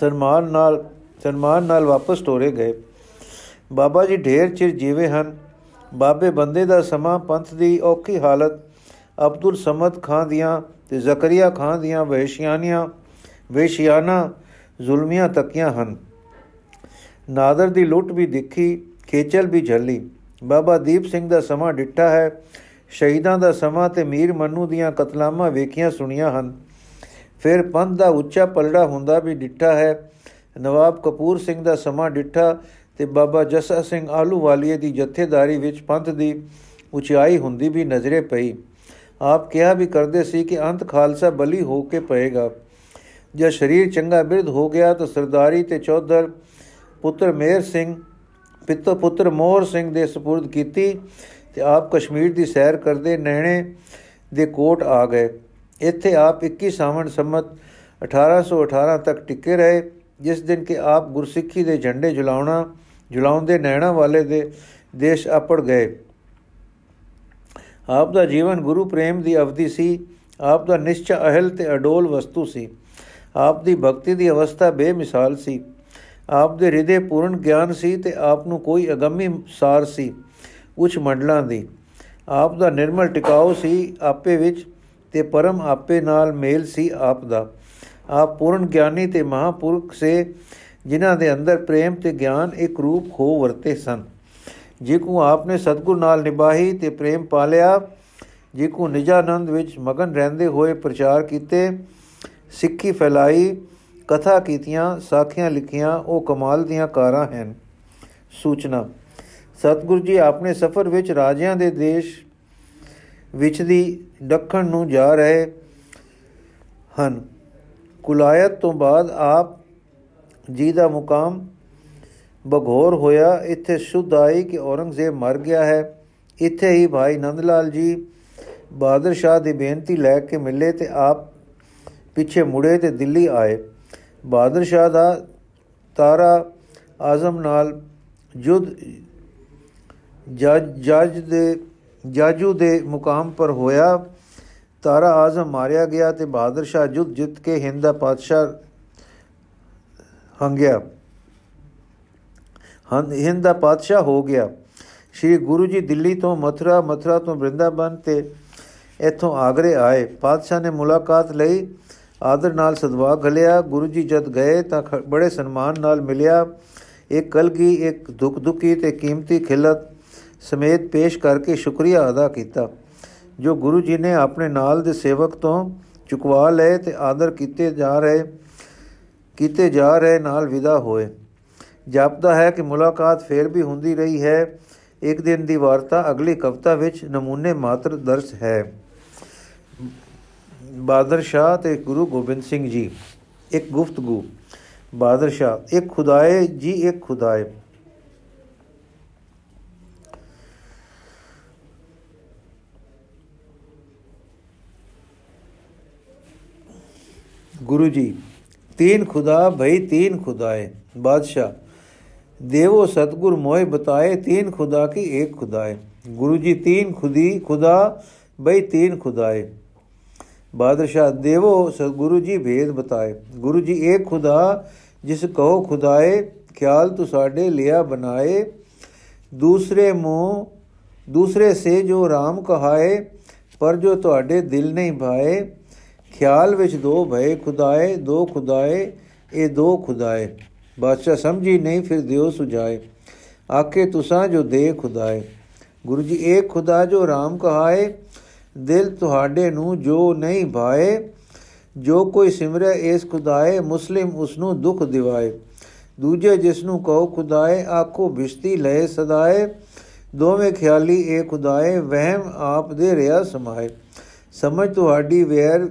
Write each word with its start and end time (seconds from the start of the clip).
ਸਨਮਾਨ 0.00 0.50
ਨਾਲ 0.50 0.84
ਸਨਮਾਨ 1.22 1.62
ਨਾਲ 1.62 1.84
ਵਾਪਸ 1.84 2.22
ਟੋਰੇ 2.22 2.50
ਗਏ। 2.52 2.72
ਬਾਬਾ 3.72 4.04
ਜੀ 4.04 4.16
ਢੇਰ 4.16 4.54
ਚਿਰ 4.54 4.70
ਜੀਵੇ 4.70 5.08
ਹਨ। 5.08 5.36
ਬਾਬੇ 5.94 6.30
ਬੰਦੇ 6.30 6.64
ਦਾ 6.64 6.82
ਸਮਾਂ 6.82 7.18
ਪੰਥ 7.18 7.54
ਦੀ 7.54 7.78
ਔਖੀ 7.80 8.18
ਹਾਲਤ, 8.18 8.52
ਅਬਦੁਲ 9.26 9.56
ਸਮਦ 9.56 10.02
ਖਾਨ 10.02 10.28
ਦੀਆਂ 10.28 10.60
ਤੇ 10.88 11.00
ਜ਼ਕਰੀਆ 11.00 11.50
ਖਾਨ 11.50 11.80
ਦੀਆਂ 11.80 12.04
ਵਹਿਸ਼ਿਆਨੀਆਂ 12.04 12.86
ਵੇਸ਼ਿਆਨਾ 13.52 14.30
ਜ਼ੁਲਮੀਆਂ 14.82 15.28
ਤੱਕੀਆਂ 15.28 15.70
ਹਨ। 15.72 15.96
ਨਾਦਰ 17.30 17.68
ਦੀ 17.68 17.84
ਲੁੱਟ 17.84 18.12
ਵੀ 18.12 18.26
ਦੇਖੀ 18.26 18.86
ਖੇਚਲ 19.06 19.46
ਵੀ 19.46 19.60
ਝੱਲੀ। 19.60 20.10
ਬਾਬਾ 20.44 20.78
ਦੀਪ 20.78 21.04
ਸਿੰਘ 21.04 21.28
ਦਾ 21.28 21.40
ਸਮਾਂ 21.40 21.72
ਡਿੱਠਾ 21.72 22.08
ਹੈ। 22.08 22.42
ਸ਼ਹੀਦਾਂ 22.90 23.38
ਦਾ 23.38 23.52
ਸਮਾਂ 23.52 23.88
ਤੇ 23.88 24.04
ਮੀਰ 24.04 24.32
ਮੰਨੂ 24.32 24.66
ਦੀਆਂ 24.66 24.92
ਕਤਲਾਮਾਂ 24.92 25.50
ਵੇਖੀਆਂ 25.50 25.90
ਸੁਣੀਆਂ 25.90 26.40
ਹਨ। 26.40 26.54
ਫਿਰ 27.40 27.62
ਪੰਥ 27.62 27.98
ਦਾ 27.98 28.08
ਉੱਚਾ 28.08 28.46
ਪਲੜਾ 28.46 28.86
ਹੁੰਦਾ 28.86 29.18
ਵੀ 29.18 29.34
ਡਿੱਠਾ 29.34 29.72
ਹੈ। 29.72 30.10
ਨਵਾਬ 30.60 31.00
ਕਪੂਰ 31.02 31.38
ਸਿੰਘ 31.38 31.62
ਦਾ 31.62 31.76
ਸਮਾਂ 31.76 32.10
ਡਿੱਠਾ 32.10 32.58
ਤੇ 32.98 33.04
ਬਾਬਾ 33.04 33.44
ਜਸਾ 33.44 33.82
ਸਿੰਘ 33.82 34.08
ਆਲੂਵਾਲੀਏ 34.08 34.76
ਦੀ 34.76 34.92
ਜਥੇਦਾਰੀ 34.92 35.56
ਵਿੱਚ 35.58 35.80
ਪੰਥ 35.80 36.10
ਦੀ 36.10 36.42
ਉਚਾਈ 36.94 37.38
ਹੁੰਦੀ 37.38 37.68
ਵੀ 37.68 37.84
ਨਜ਼ਰੇ 37.84 38.20
ਪਈ। 38.20 38.54
ਆਪ 39.22 39.50
ਕਿਹਾ 39.50 39.74
ਵੀ 39.74 39.86
ਕਰਦੇ 39.86 40.24
ਸੀ 40.24 40.44
ਕਿ 40.44 40.60
ਅੰਤ 40.60 40.88
ਖਾਲਸਾ 40.88 41.30
ਬਲੀ 41.30 41.62
ਹੋ 41.62 41.82
ਕੇ 41.82 42.00
ਪਏਗਾ। 42.00 42.50
ਜਦ 43.34 43.48
ਸ਼ਰੀਰ 43.48 43.92
ਚੰਗਾ 43.92 44.22
ਬਿਰਧ 44.22 44.48
ਹੋ 44.48 44.68
ਗਿਆ 44.68 44.94
ਤਾਂ 44.94 45.06
ਸਰਦਾਰੀ 45.06 45.62
ਤੇ 45.62 45.78
ਚੌਧਰ 45.78 46.30
ਪੁੱਤਰ 47.02 47.32
ਮੇਰ 47.32 47.62
ਸਿੰਘ 47.62 47.96
ਪਿੱਤਰ 48.67 48.95
ਪੁੱਤਰ 48.95 49.29
ਮੋਹਰ 49.29 49.63
ਸਿੰਘ 49.65 49.91
ਦੇ 49.91 50.03
سپرد 50.03 50.47
ਕੀਤੀ 50.47 50.93
ਤੇ 51.55 51.61
ਆਪ 51.61 51.91
ਕਸ਼ਮੀਰ 51.95 52.33
ਦੀ 52.33 52.45
ਸੈਰ 52.45 52.77
ਕਰਦੇ 52.77 53.17
ਨੈਣੇ 53.17 53.63
ਦੇ 54.33 54.45
ਕੋਟ 54.45 54.83
ਆ 54.83 55.05
ਗਏ 55.05 55.29
ਇੱਥੇ 55.81 56.13
ਆਪ 56.15 56.45
21 56.45 56.69
ਸਾਵਣ 56.69 57.07
ਸੰਮਤ 57.07 57.45
1818 58.01 58.97
ਤੱਕ 59.05 59.19
ਟਿਕੇ 59.19 59.57
ਰਹੇ 59.57 59.81
ਜਿਸ 60.19 60.41
ਦਿਨ 60.41 60.63
ਕਿ 60.63 60.77
ਆਪ 60.77 61.09
ਗੁਰਸਿੱਖੀ 61.09 61.63
ਦੇ 61.63 61.77
ਝੰਡੇ 61.77 62.11
ਜਲਾਉਣਾ 62.11 62.65
ਜਲਾਉਂਦੇ 63.11 63.57
ਨੈਣਾ 63.59 63.91
ਵਾਲੇ 63.91 64.23
ਦੇ 64.23 64.51
ਦੇਸ਼ 64.95 65.27
ਆਪੜ 65.27 65.61
ਗਏ 65.61 65.95
ਆਪ 67.89 68.11
ਦਾ 68.11 68.25
ਜੀਵਨ 68.25 68.61
ਗੁਰੂ 68.61 68.85
ਪ੍ਰੇਮ 68.85 69.21
ਦੀ 69.21 69.37
ਅਵਧੀ 69.37 69.67
ਸੀ 69.67 70.05
ਆਪ 70.39 70.65
ਦਾ 70.65 70.77
ਨਿਸ਼ਚਾ 70.77 71.17
ਅਹਲ 71.29 71.49
ਤੇ 71.49 71.73
ਅਡੋਲ 71.73 72.07
ਵਸਤੂ 72.07 72.45
ਸੀ 72.45 72.67
ਆਪ 73.35 73.63
ਦੀ 73.63 73.75
ਭਗਤੀ 73.75 74.15
ਦੀ 74.15 74.29
ਅਵਸਥਾ 74.29 74.71
ਬੇਮਿਸਾਲ 74.71 75.35
ਸੀ 75.35 75.63
ਆਪ 76.28 76.56
ਦੇ 76.58 76.66
ਹਿਰਦੇ 76.66 76.98
ਪੂਰਨ 76.98 77.36
ਗਿਆਨ 77.36 77.72
ਸੀ 77.72 77.96
ਤੇ 77.96 78.12
ਆਪ 78.12 78.46
ਨੂੰ 78.46 78.60
ਕੋਈ 78.60 78.88
ਅਗੰਮੀ 78.92 79.28
ਸਾਰ 79.48 79.84
ਸੀ 79.84 80.12
ਉੱਚ 80.78 80.98
ਮੰਡਲਾਂ 80.98 81.42
ਦੀ। 81.42 81.66
ਆਪ 82.28 82.56
ਦਾ 82.58 82.70
ਨਿਰਮਲ 82.70 83.08
ਟਿਕਾਉ 83.08 83.52
ਸੀ 83.54 83.96
ਆਪੇ 84.02 84.36
ਵਿੱਚ 84.36 84.66
ਤੇ 85.12 85.22
ਪਰਮ 85.22 85.60
ਆਪੇ 85.60 86.00
ਨਾਲ 86.00 86.32
ਮੇਲ 86.32 86.64
ਸੀ 86.66 86.90
ਆਪ 86.94 87.24
ਦਾ। 87.24 87.46
ਆਪ 88.10 88.38
ਪੂਰਨ 88.38 88.66
ਗਿਆਨੀ 88.66 89.06
ਤੇ 89.06 89.22
ਮਹਾਪੁਰਖ 89.22 89.92
ਸੇ, 89.92 90.34
ਜਿਨ੍ਹਾਂ 90.86 91.16
ਦੇ 91.16 91.32
ਅੰਦਰ 91.32 91.56
ਪ੍ਰੇਮ 91.56 91.94
ਤੇ 91.94 92.12
ਗਿਆਨ 92.12 92.50
ਇੱਕ 92.56 92.80
ਰੂਪ 92.80 93.06
ਹੋ 93.20 93.40
ਵਰਤੇ 93.40 93.74
ਸਨ। 93.74 94.02
ਜੇ 94.82 94.98
ਕੋ 94.98 95.20
ਆਪਨੇ 95.20 95.58
ਸਤਗੁਰ 95.58 95.96
ਨਾਲ 95.96 96.22
ਨਿਭਾਈ 96.22 96.72
ਤੇ 96.72 96.90
ਪ੍ਰੇਮ 96.90 97.24
ਪਾਲਿਆ 97.24 97.80
ਜੇ 98.54 98.66
ਕੋ 98.66 98.88
ਨਿਜਾਨੰਦ 98.88 99.50
ਵਿੱਚ 99.50 99.78
ਮਗਨ 99.78 100.14
ਰਹਿੰਦੇ 100.14 100.46
ਹੋਏ 100.46 100.74
ਪ੍ਰਚਾਰ 100.74 101.22
ਕੀਤੇ, 101.22 101.70
ਸਿੱਖੀ 102.50 102.92
ਫੈਲਾਈ 102.92 103.56
ਕਥਾ 104.08 104.40
ਕੀਤੀਆਂ, 104.40 105.00
ਸਾਖੀਆਂ 105.00 105.50
ਲਿਖੀਆਂ, 105.50 105.98
ਉਹ 105.98 106.20
ਕਮਾਲ 106.20 106.64
ਦੀਆਂ 106.64 106.88
ਕਾਰਾਂ 106.88 107.26
ਹਨ। 107.26 107.54
ਸੂਚਨਾ, 108.30 108.88
ਸਤਗੁਰੂ 109.58 110.00
ਜੀ 110.00 110.16
ਆਪਣੇ 110.16 110.54
ਸਫ਼ਰ 110.54 110.88
ਵਿੱਚ 110.88 111.10
ਰਾਜਿਆਂ 111.10 111.56
ਦੇ 111.56 111.70
ਦੇਸ਼ 111.70 112.26
ਵਿੱਚ 113.36 113.62
ਦੀ 113.62 114.04
ਦੱਖਣ 114.22 114.66
ਨੂੰ 114.66 114.88
ਜਾ 114.88 115.14
ਰਹੇ 115.14 115.52
ਹਨ। 117.00 117.24
ਕੁਲਾਇਤ 118.02 118.52
ਤੋਂ 118.52 118.72
ਬਾਅਦ 118.72 119.10
ਆਪ 119.10 119.46
ਜੀ 120.52 120.72
ਦਾ 120.72 120.88
ਮੁਕਾਮ 120.88 121.46
ਬਗੌਰ 122.46 122.94
ਹੋਇਆ। 122.94 123.42
ਇੱਥੇ 123.44 123.78
ਸੁਧ 123.78 124.14
ਆਈ 124.14 124.42
ਕਿ 124.42 124.58
ਔਰੰਗਜ਼ੇਬ 124.58 125.14
ਮਰ 125.14 125.38
ਗਿਆ 125.38 125.64
ਹੈ। 125.64 126.04
ਇੱਥੇ 126.40 126.70
ਹੀ 126.70 126.86
ਭਾਈ 126.86 127.16
ਨੰਦ 127.16 127.40
ਲਾਲ 127.40 127.70
ਜੀ 127.70 128.06
ਬਹਾਦਰ 128.72 129.14
ਸ਼ਾਹ 129.14 129.40
ਦੀ 129.40 129.52
ਬੇਨਤੀ 129.52 129.96
ਲੈ 129.96 130.20
ਕੇ 130.20 130.36
ਮਿਲੇ 130.36 130.72
ਤੇ 130.72 130.88
ਆਪ 130.92 131.18
ਪਿੱਛੇ 132.14 132.42
ਮੁੜੇ 132.42 132.78
ਤੇ 132.78 132.90
ਦਿੱਲੀ 132.90 133.26
ਆਏ। 133.26 133.58
ਬਹਾਦਰ 134.26 134.64
ਸ਼ਾਹ 134.64 134.90
ਦਾ 134.90 135.26
ਤਾਰਾ 135.96 136.44
ਆਜ਼ਮ 137.00 137.40
ਨਾਲ 137.40 137.80
ਜੁਦ 138.36 138.66
ਜੱਜ 140.78 141.18
ਦੇ, 141.18 141.60
ਜਾਜੂ 142.10 142.52
ਦੇ 142.52 142.80
ਮੁਕਾਮ 142.82 143.30
ਪਰ 143.30 143.50
ਹੋਇਆ। 143.50 144.06
ਤਾਰਾ 144.82 145.10
ਆਜ਼ਮ 145.10 145.50
ਮਾਰਿਆ 145.50 145.84
ਗਿਆ 145.86 146.12
ਤੇ 146.12 146.24
ਬਹਾਦਰ 146.24 146.64
ਸ਼ਾਹ 146.64 146.86
ਜੁਦ 146.86 147.14
ਜਿੱਤ 147.14 147.40
ਕੇ 147.40 147.56
ਹਿੰਦ 147.60 147.82
ਦਾ 147.82 147.92
ਪਾਤਸ਼ਾਹ 147.92 148.46
ਹੰਗਿਆ। 150.42 150.80
ਹਿੰਦ 153.12 153.42
ਦਾ 153.42 153.52
ਪਾਤਸ਼ਾਹ 153.52 154.02
ਹੋ 154.02 154.22
ਗਿਆ। 154.22 154.48
ਸ਼੍ਰੀ 155.12 155.38
ਗੁਰੂ 155.38 155.66
ਜੀ 155.66 155.80
ਦਿੱਲੀ 155.80 156.14
ਤੋਂ 156.14 156.36
ਮਥੁਰਾ 156.36 156.80
ਮਥੁਰਾ 156.80 157.18
ਤੋਂ 157.18 157.36
ਬ੍ਰਿੰਦਾਬਨ 157.36 157.96
ਤੇ 157.96 158.30
ਇੱਥੋਂ 159.00 159.36
ਆਗਰੇ 159.36 159.74
ਆਏ। 159.74 160.04
ਪਾਤਸ਼ਾਹ 160.04 160.60
ਨੇ 160.60 160.70
ਮੁਲਾਕਾਤ 160.70 161.32
ਲਈ 161.32 161.66
ਆਦਰ 162.22 162.52
ਨਾਲ 162.54 162.74
ਸਦਵਾ 162.74 163.14
ਗਲਿਆ 163.14 163.60
ਗੁਰੂ 163.60 163.86
ਜੀ 163.86 164.02
ਜਦ 164.02 164.28
ਗਏ 164.28 164.62
ਤਾਂ 164.62 164.82
ਬੜੇ 165.08 165.28
ਸਨਮਾਨ 165.30 165.74
ਨਾਲ 165.80 166.00
ਮਿਲਿਆ। 166.00 166.46
ਇੱਕ 167.10 167.30
ਕਲਗੀ, 167.30 167.74
ਇੱਕ 167.74 168.10
ਦੁੱਖ 168.10 168.38
ਦੁਖੀ 168.38 168.74
ਤੇ 168.74 168.92
ਕੀਮਤੀ 168.92 169.38
ਖਿਲਤ 169.38 169.78
ਸਮੇਤ 170.40 170.86
ਪੇਸ਼ 170.86 171.18
ਕਰਕੇ 171.18 171.56
ਸ਼ੁਕਰੀਆ 171.56 172.08
ਅਦਾ 172.10 172.28
ਕੀਤਾ, 172.28 172.68
ਜੋ 173.40 173.54
ਗੁਰੂ 173.56 173.80
ਜੀ 173.80 173.98
ਨੇ 173.98 174.14
ਆਪਣੇ 174.14 174.48
ਨਾਲ 174.48 174.82
ਦੇ 174.82 174.92
ਸੇਵਕ 174.92 175.36
ਤੋਂ 175.36 175.70
ਚੁਕਵਾ 176.08 176.48
ਲਏ 176.50 176.78
ਤੇ 176.78 176.94
ਆਦਰ 176.98 177.30
ਕੀਤੇ 177.30 177.70
ਜਾ 177.70 177.98
ਰਹੇ, 177.98 178.22
ਕੀਤੇ 179.36 179.68
ਜਾ 179.70 179.98
ਰਹੇ 179.98 180.18
ਨਾਲ 180.18 180.48
ਵਿਦਾ 180.48 180.78
ਹੋਏ। 180.78 181.08
ਜਾਪਦਾ 181.88 182.34
ਹੈ 182.34 182.50
ਕਿ 182.50 182.62
ਮੁਲਾਕਾਤ 182.62 183.22
ਫੇਰ 183.22 183.48
ਵੀ 183.48 183.62
ਹੁੰਦੀ 183.62 183.94
ਰਹੀ 183.94 184.22
ਹੈ। 184.22 184.58
ਇੱਕ 185.02 185.20
ਦਿਨ 185.20 185.44
ਦੀ 185.46 185.56
ਵਾਰਤਾ 185.56 186.04
ਅਗਲੀ 186.10 186.34
ਕਵਿਤਾ 186.34 186.74
ਵਿੱਚ 186.74 187.04
ਨਮੂਨੇ 187.04 187.52
ਮਾਤਰ 187.52 187.96
ਦਰਜ 187.96 188.34
ਹੈ। 188.42 188.72
ਬਾਦਰ 190.81 191.21
ਸ਼ਾਹ 191.21 191.57
ਤੇ 191.57 191.75
ਗੁਰੂ 191.77 192.05
ਗੋਬਿੰਦ 192.05 192.43
ਸਿੰਘ 192.43 192.67
ਜੀ 192.69 192.89
ਇੱਕ 193.51 193.71
ਗੁਫ਼ਤਗੂ 193.71 194.23
ਬਾਦਰ 194.95 195.29
ਸ਼ਾਹ 195.29 195.75
ਇੱਕ 195.77 195.89
ਖੁਦਾਏ 195.89 196.45
ਜੀ 196.47 196.71
ਇੱਕ 196.71 197.01
ਖੁਦਾਏ 197.01 197.45
गुरु 207.53 207.87
जी 207.89 208.03
तीन 208.79 209.03
खुदा 209.05 209.37
भई 209.51 209.77
तीन 209.87 210.17
खुदाए 210.19 210.61
बादशाह 210.97 211.49
देवो 212.39 212.85
सतगुर 212.87 213.35
मोय 213.37 213.65
बताए 213.65 214.15
तीन 214.21 214.49
खुदा 214.51 214.85
की 214.87 215.03
एक 215.19 215.35
खुदाए 215.35 215.75
गुरु 216.15 216.37
जी 216.37 216.53
तीन 216.61 216.93
खुदी 216.93 217.27
खुदा 217.41 217.75
भई 218.39 218.61
तीन 218.71 218.97
खुदाए 218.97 219.43
ਬਾਦਸ਼ਾਹ 220.56 221.12
ਦੇਵੋ, 221.12 221.70
ਸਤਿਗੁਰੂ 221.70 222.20
ਜੀ 222.20 222.38
ਭੇਦ 222.38 222.70
ਬਤਾਏ। 222.70 223.14
ਗੁਰੂ 223.36 223.60
ਜੀ 223.60 223.94
ਇੱਕ 223.94 224.08
ਖੁਦਾ 224.08 224.68
ਜਿਸ 225.04 225.24
ਕਹੋ 225.24 225.62
ਖੁਦਾਏ, 225.62 226.30
ਖਿਆਲ 226.54 226.88
ਤੂੰ 226.88 227.06
ਸਾਡੇ 227.06 227.50
ਲਿਆ 227.50 227.82
ਬਣਾਏ। 227.82 228.52
ਦੂਸਰੇ 229.34 229.92
ਮੂੰਹ, 229.92 230.46
ਦੂਸਰੇ 231.10 231.54
ਸੇ 231.54 231.82
ਜੋ 231.82 232.08
RAM 232.08 232.42
ਕਹਾਏ, 232.42 233.06
ਪਰ 233.58 233.76
ਜੋ 233.76 233.94
ਤੁਹਾਡੇ 233.94 234.40
ਦਿਲ 234.40 234.74
ਨਹੀਂ 234.74 234.92
ਭਾਏ। 234.92 235.50
ਖਿਆਲ 236.18 236.54
ਵਿੱਚ 236.54 236.74
ਦੋ 236.74 237.04
ਭਏ 237.04 237.36
ਖੁਦਾਏ, 237.36 237.96
ਦੋ 237.96 238.26
ਖੁਦਾਏ, 238.26 238.92
ਇਹ 239.32 239.48
ਦੋ 239.48 239.76
ਖੁਦਾਏ। 239.76 240.28
ਬਾਦਸ਼ਾਹ 240.80 241.16
ਸਮਝੀ 241.16 241.58
ਨਹੀਂ, 241.58 241.82
ਫਿਰ 241.82 242.00
ਦਿਓ 242.00 242.30
ਸੁਝਾਏ। 242.30 242.78
ਆਕੇ 243.50 243.86
ਤੁਸਾਂ 243.86 244.28
ਜੋ 244.28 244.42
ਦੇ 244.42 244.72
ਖੁਦਾਏ। 244.72 245.22
ਗੁਰੂ 245.86 246.02
ਜੀ 246.02 246.14
ਇੱਕ 246.14 246.48
ਖੁਦਾ 246.48 246.86
ਜੋ 246.86 247.04
RAM 247.04 247.36
ਕਹਾਏ 247.36 247.94
ਦਿਲ 248.56 248.96
ਤੁਹਾਡੇ 248.96 249.50
ਨੂੰ 249.50 249.80
ਜੋ 249.80 250.14
ਨਹੀਂ 250.14 250.46
ਭਾਏ, 250.46 251.08
ਜੋ 251.76 252.04
ਕੋਈ 252.04 252.30
ਸਿਮਰੇ 252.30 252.72
ਇਸ 252.72 253.10
ਖੁਦਾਏ, 253.10 253.60
ਮੁਸਲਿਮ 253.60 254.16
ਉਸ 254.16 254.38
ਨੂੰ 254.38 254.60
ਦੁੱਖ 254.60 254.82
ਦਿਵਾਏ। 254.82 255.38
ਦੂਜੇ 256.00 256.36
ਜਿਸ 256.36 256.64
ਨੂੰ 256.64 256.82
ਕਹੋ, 256.82 257.06
ਖੁਦਾਏ, 257.06 257.64
ਆਖੋ, 257.64 258.08
ਬਿਸ਼ਤੀ 258.08 258.56
ਲਏ 258.56 258.86
ਸਦਾਏ। 258.86 259.54
ਦੋਵੇਂ 260.16 260.52
ਖਿਆਲੀ 260.52 261.00
ਇਹ 261.00 261.24
ਖੁਦਾਏ, 261.24 261.78
ਵਹਿਮ 261.78 262.22
ਆਪ 262.36 262.72
ਦੇ 262.72 262.96
ਰਿਆ 262.96 263.22
ਸਮਾਏ। 263.22 263.68
ਸਮਝ 264.32 264.74
ਤੁਹਾਡੀ 264.74 265.24
ਵੈਰ 265.24 265.68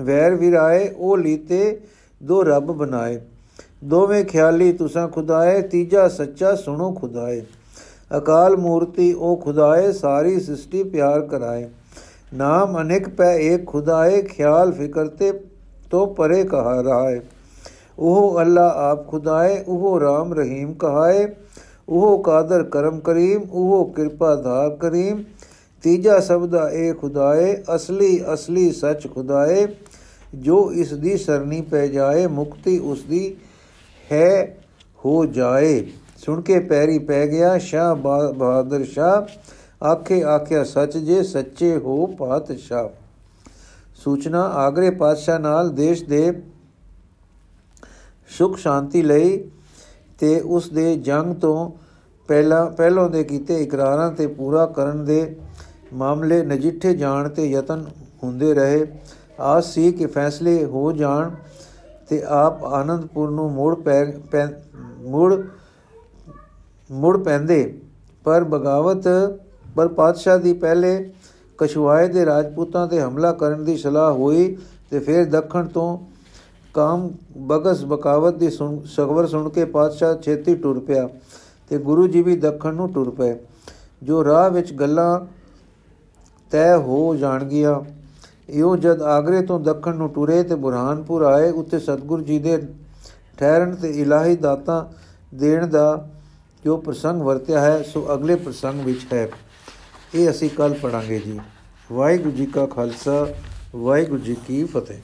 ਵੈਰ 0.00 0.34
ਵਿਰਾਏ, 0.34 0.94
ਉਹ 0.96 1.18
ਲੀਤੇ 1.18 1.80
ਦੋ 2.22 2.42
ਰੱਬ 2.42 2.64
ਬਣਾਏ। 2.64 3.20
ਦੋਵੇਂ 3.84 4.24
ਖਿਆਲੀ 4.24 4.72
ਤੁਸਾਂ 4.72 5.08
ਖੁਦਾਏ, 5.08 5.62
ਤੀਜਾ 5.62 6.08
ਸੱਚਾ 6.08 6.54
ਸੁਣੋ 6.54 6.92
ਖੁਦਾਏ। 6.92 7.42
ਅਕਾਲ 8.18 8.56
ਮੂਰਤੀ, 8.56 9.12
ਉਹ 9.12 9.36
ਖੁਦਾਏ, 9.36 9.92
ਸਾਰੀ 9.92 10.40
ਸ੍ਰਿਸ਼ਟੀ 10.40 10.82
ਪਿਆਰ 10.82 11.20
ਕਰਾਏ। 11.20 11.68
ਨਾਮ 12.32 12.80
ਅਨੇਕ 12.80 13.08
ਪੈ 13.08 13.34
ਇੱਕ 13.34 13.66
ਖੁਦਾਏ 13.66 14.22
ਖਿਆਲ 14.22 14.72
ਫਿਕਰ 14.72 15.06
ਤੇ 15.08 15.32
ਤੋ 15.90 16.04
ਪਰੇ 16.06 16.42
ਕਹਾ 16.44 16.80
ਰਹਾਏ 16.80 17.20
ਉਹ 17.98 18.40
ਅੱਲਾ 18.40 18.68
ਆਪ 18.80 19.06
ਖੁਦਾਏ 19.10 19.62
ਉਹ 19.68 20.00
ਰਾਮ 20.00 20.34
ਰਹੀਮ 20.34 20.72
ਕਹਾਏ 20.74 21.26
ਉਹ 21.88 22.22
ਕਾਦਰ 22.22 22.62
ਕਰਮ 22.62 22.98
ਕਰੀਮ 23.00 23.42
ਉਹ 23.52 23.92
ਕਿਰਪਾ 23.92 24.34
ਧਾਰ 24.36 24.76
ਕਰੀਮ 24.76 25.22
ਤੀਜਾ 25.84 26.18
ਸ਼ਬਦਾ 26.18 26.68
ਇਹ 26.70 26.94
ਖੁਦਾਏ 26.94 27.56
ਅਸਲੀ 27.74 28.20
ਅਸਲੀ 28.34 28.70
ਸੱਚ 28.72 29.06
ਖੁਦਾਏ 29.06 29.66
ਜੋ 30.36 30.70
ਇਸ 30.72 30.92
ਦੀ 30.94 31.16
ਸਰਨੀ 31.16 31.60
ਪੈ 31.60 31.86
ਜਾਏ 31.86 32.26
ਮੁਕਤੀ 32.26 32.78
ਉਸ 32.78 33.02
ਦੀ 33.02 33.36
ਹੈ 34.08 34.56
ਹੋ 35.04 35.24
ਜਾਏ 35.26 35.84
ਸੁਣ 36.16 36.40
ਕੇ 36.40 36.58
ਪੈਰੀ 36.60 36.98
ਪੈ 36.98 37.26
ਗਿਆ 37.26 37.56
ਸ਼ਾਹ 37.58 37.94
ਬਹਾਦਰ 37.94 38.84
ਸ਼ਾਹ 38.84 39.26
ਆਖੇ 39.82 40.22
ਆਖਿਆ, 40.24 40.64
ਸੱਚ 40.64 40.98
ਜੇ 40.98 41.22
ਸੱਚੇ 41.22 41.76
ਹੋ 41.76 42.06
ਪਾਤਸ਼ਾਹ। 42.06 42.88
ਸੂਚਨਾ 43.94 44.42
ਆਗਰੇ 44.42 44.90
ਪਾਤਸ਼ਾਹ 44.90 45.38
ਨਾਲ 45.38 45.70
ਦੇਸ਼ 45.70 46.04
ਦੇ 46.04 46.42
ਸੁਖ 48.28 48.56
ਸ਼ਾਂਤੀ 48.56 49.02
ਲਈ 49.02 49.50
ਤੇ 50.18 50.40
ਉਸ 50.40 50.68
ਦੇ 50.68 50.96
ਜੰਗ 50.96 51.34
ਤੋਂ 51.34 51.70
ਪਹਿਲਾਂ, 52.28 52.70
ਪਹਿਲੋਂ 52.70 53.10
ਦੇ 53.10 53.24
ਕੀਤੇ 53.24 53.62
ਇਕਰਾਰਾਂ 53.62 54.12
ਤੇ 54.12 54.26
ਪੂਰਾ 54.26 54.66
ਕਰਨ 54.66 55.04
ਦੇ 55.04 55.36
ਮਾਮਲੇ 55.92 56.42
ਨਜਿੱਠੇ 56.42 56.94
ਜਾਣ 56.94 57.28
ਤੇ 57.28 57.46
ਯਤਨ 57.50 57.86
ਹੁੰਦੇ 58.22 58.54
ਰਹੇ। 58.54 58.86
ਆਸ 59.40 59.74
ਸੀ 59.74 59.92
ਕਿ 59.92 60.06
ਫੈਸਲੇ 60.06 60.64
ਹੋ 60.64 60.92
ਜਾਣ 60.92 61.30
ਤੇ 62.08 62.22
ਆਪ 62.22 62.64
ਆਨੰਦਪੁਰ 62.64 63.30
ਨੂੰ 63.30 63.50
ਮੋੜ 63.52 63.74
ਪੈ 63.74 64.04
ਮੁੜ 64.98 65.34
ਮੁੜ 66.90 67.16
ਪੈਂਦੇ। 67.24 67.80
ਪਰ 68.24 68.44
ਬਗਾਵਤ 68.44 69.06
ਪਰ 69.78 69.88
ਪਾਤਸ਼ਾਹ 69.88 70.38
ਦੀ 70.38 70.52
ਪਹਿਲੇ 70.52 71.10
ਕਸ਼ਵਾਏ 71.58 72.08
ਦੇ 72.08 72.26
ਰਾਜਪੂਤਾਂ 72.26 72.86
ਤੇ 72.86 73.00
ਹਮਲਾ 73.00 73.32
ਕਰਨ 73.32 73.64
ਦੀ 73.64 73.76
ਸਲਾਹ 73.76 74.12
ਹੋਈ 74.12 74.56
ਤੇ 74.90 74.98
ਫਿਰ 74.98 75.24
ਦੱਖਣ 75.24 75.66
ਤੋਂ 75.66 75.98
ਕਾਮ 76.74 77.10
ਬਗਸ 77.36 77.84
ਬਕਾਵਤ 77.84 78.34
ਦੀ 78.34 78.50
ਸੁਣ 78.50 78.80
ਸਗਵਰ 78.84 79.26
ਸੁਣ 79.26 79.48
ਕੇ 79.48 79.64
ਪਾਤਸ਼ਾਹ 79.64 80.16
ਛੇਤੀ 80.16 80.54
ਟੁਰ 80.54 80.80
ਪਿਆ 80.80 81.08
ਤੇ 81.70 81.78
ਗੁਰੂ 81.78 82.08
ਜੀ 82.08 82.22
ਵੀ 82.22 82.36
ਦੱਖਣ 82.36 82.74
ਨੂੰ 82.74 82.92
ਟੁਰ 82.92 83.10
ਪਏ। 83.10 83.38
ਜੋ 84.02 84.24
ਰਾਹ 84.24 84.50
ਵਿੱਚ 84.50 84.72
ਗੱਲਾਂ 84.72 85.20
ਤੈ 86.50 86.76
ਹੋ 86.76 87.14
ਜਾਣਗੀਆਂ 87.14 87.80
ਇਹੋ 88.48 88.76
ਜਦ 88.76 89.02
ਆਗਰੇ 89.02 89.42
ਤੋਂ 89.42 89.60
ਦੱਖਣ 89.60 89.96
ਨੂੰ 89.96 90.08
ਟੁਰੇ 90.08 90.42
ਤੇ 90.42 90.54
ਬੁਰਹਾਨਪੁਰ 90.54 91.22
ਆਏ, 91.22 91.50
ਉੱਥੇ 91.50 91.78
ਸਤਗੁਰੂ 91.78 92.22
ਜੀ 92.22 92.38
ਦੇ 92.38 92.62
ਠਹਿਰਨ 93.38 93.74
ਤੇ 93.74 93.90
ਇਲਾਹੀ 93.90 94.36
ਦਾਤਾਂ 94.36 94.84
ਦੇਣ 95.36 95.66
ਦਾ 95.66 96.08
ਜੋ 96.64 96.76
ਪ੍ਰਸੰਗ 96.76 97.22
ਵਰਤਿਆ 97.22 97.60
ਹੈ, 97.60 97.82
ਸੋ 97.82 98.06
ਅਗਲੇ 98.14 98.34
ਪ੍ਰਸੰਗ 98.34 98.80
ਵਿੱਚ 98.80 99.06
ਹੈ। 99.12 99.28
ਇਹ 100.14 100.30
ਅਸੀਂ 100.30 100.50
ਕੱਲ 100.50 100.74
ਪੜਾਂਗੇ 100.74 101.18
ਜੀ। 101.18 101.40
ਵਾਹਿਗੁਰੂ 101.92 102.30
ਜੀ 102.30 102.46
ਕਾ 102.46 102.66
ਖਾਲਸਾ 102.66 103.34
ਵਾਹਿਗੁਰੂ 103.76 104.18
ਜੀ 104.18 104.36
ਕੀ 104.46 104.64
ਫਤਿਹ। 104.64 104.98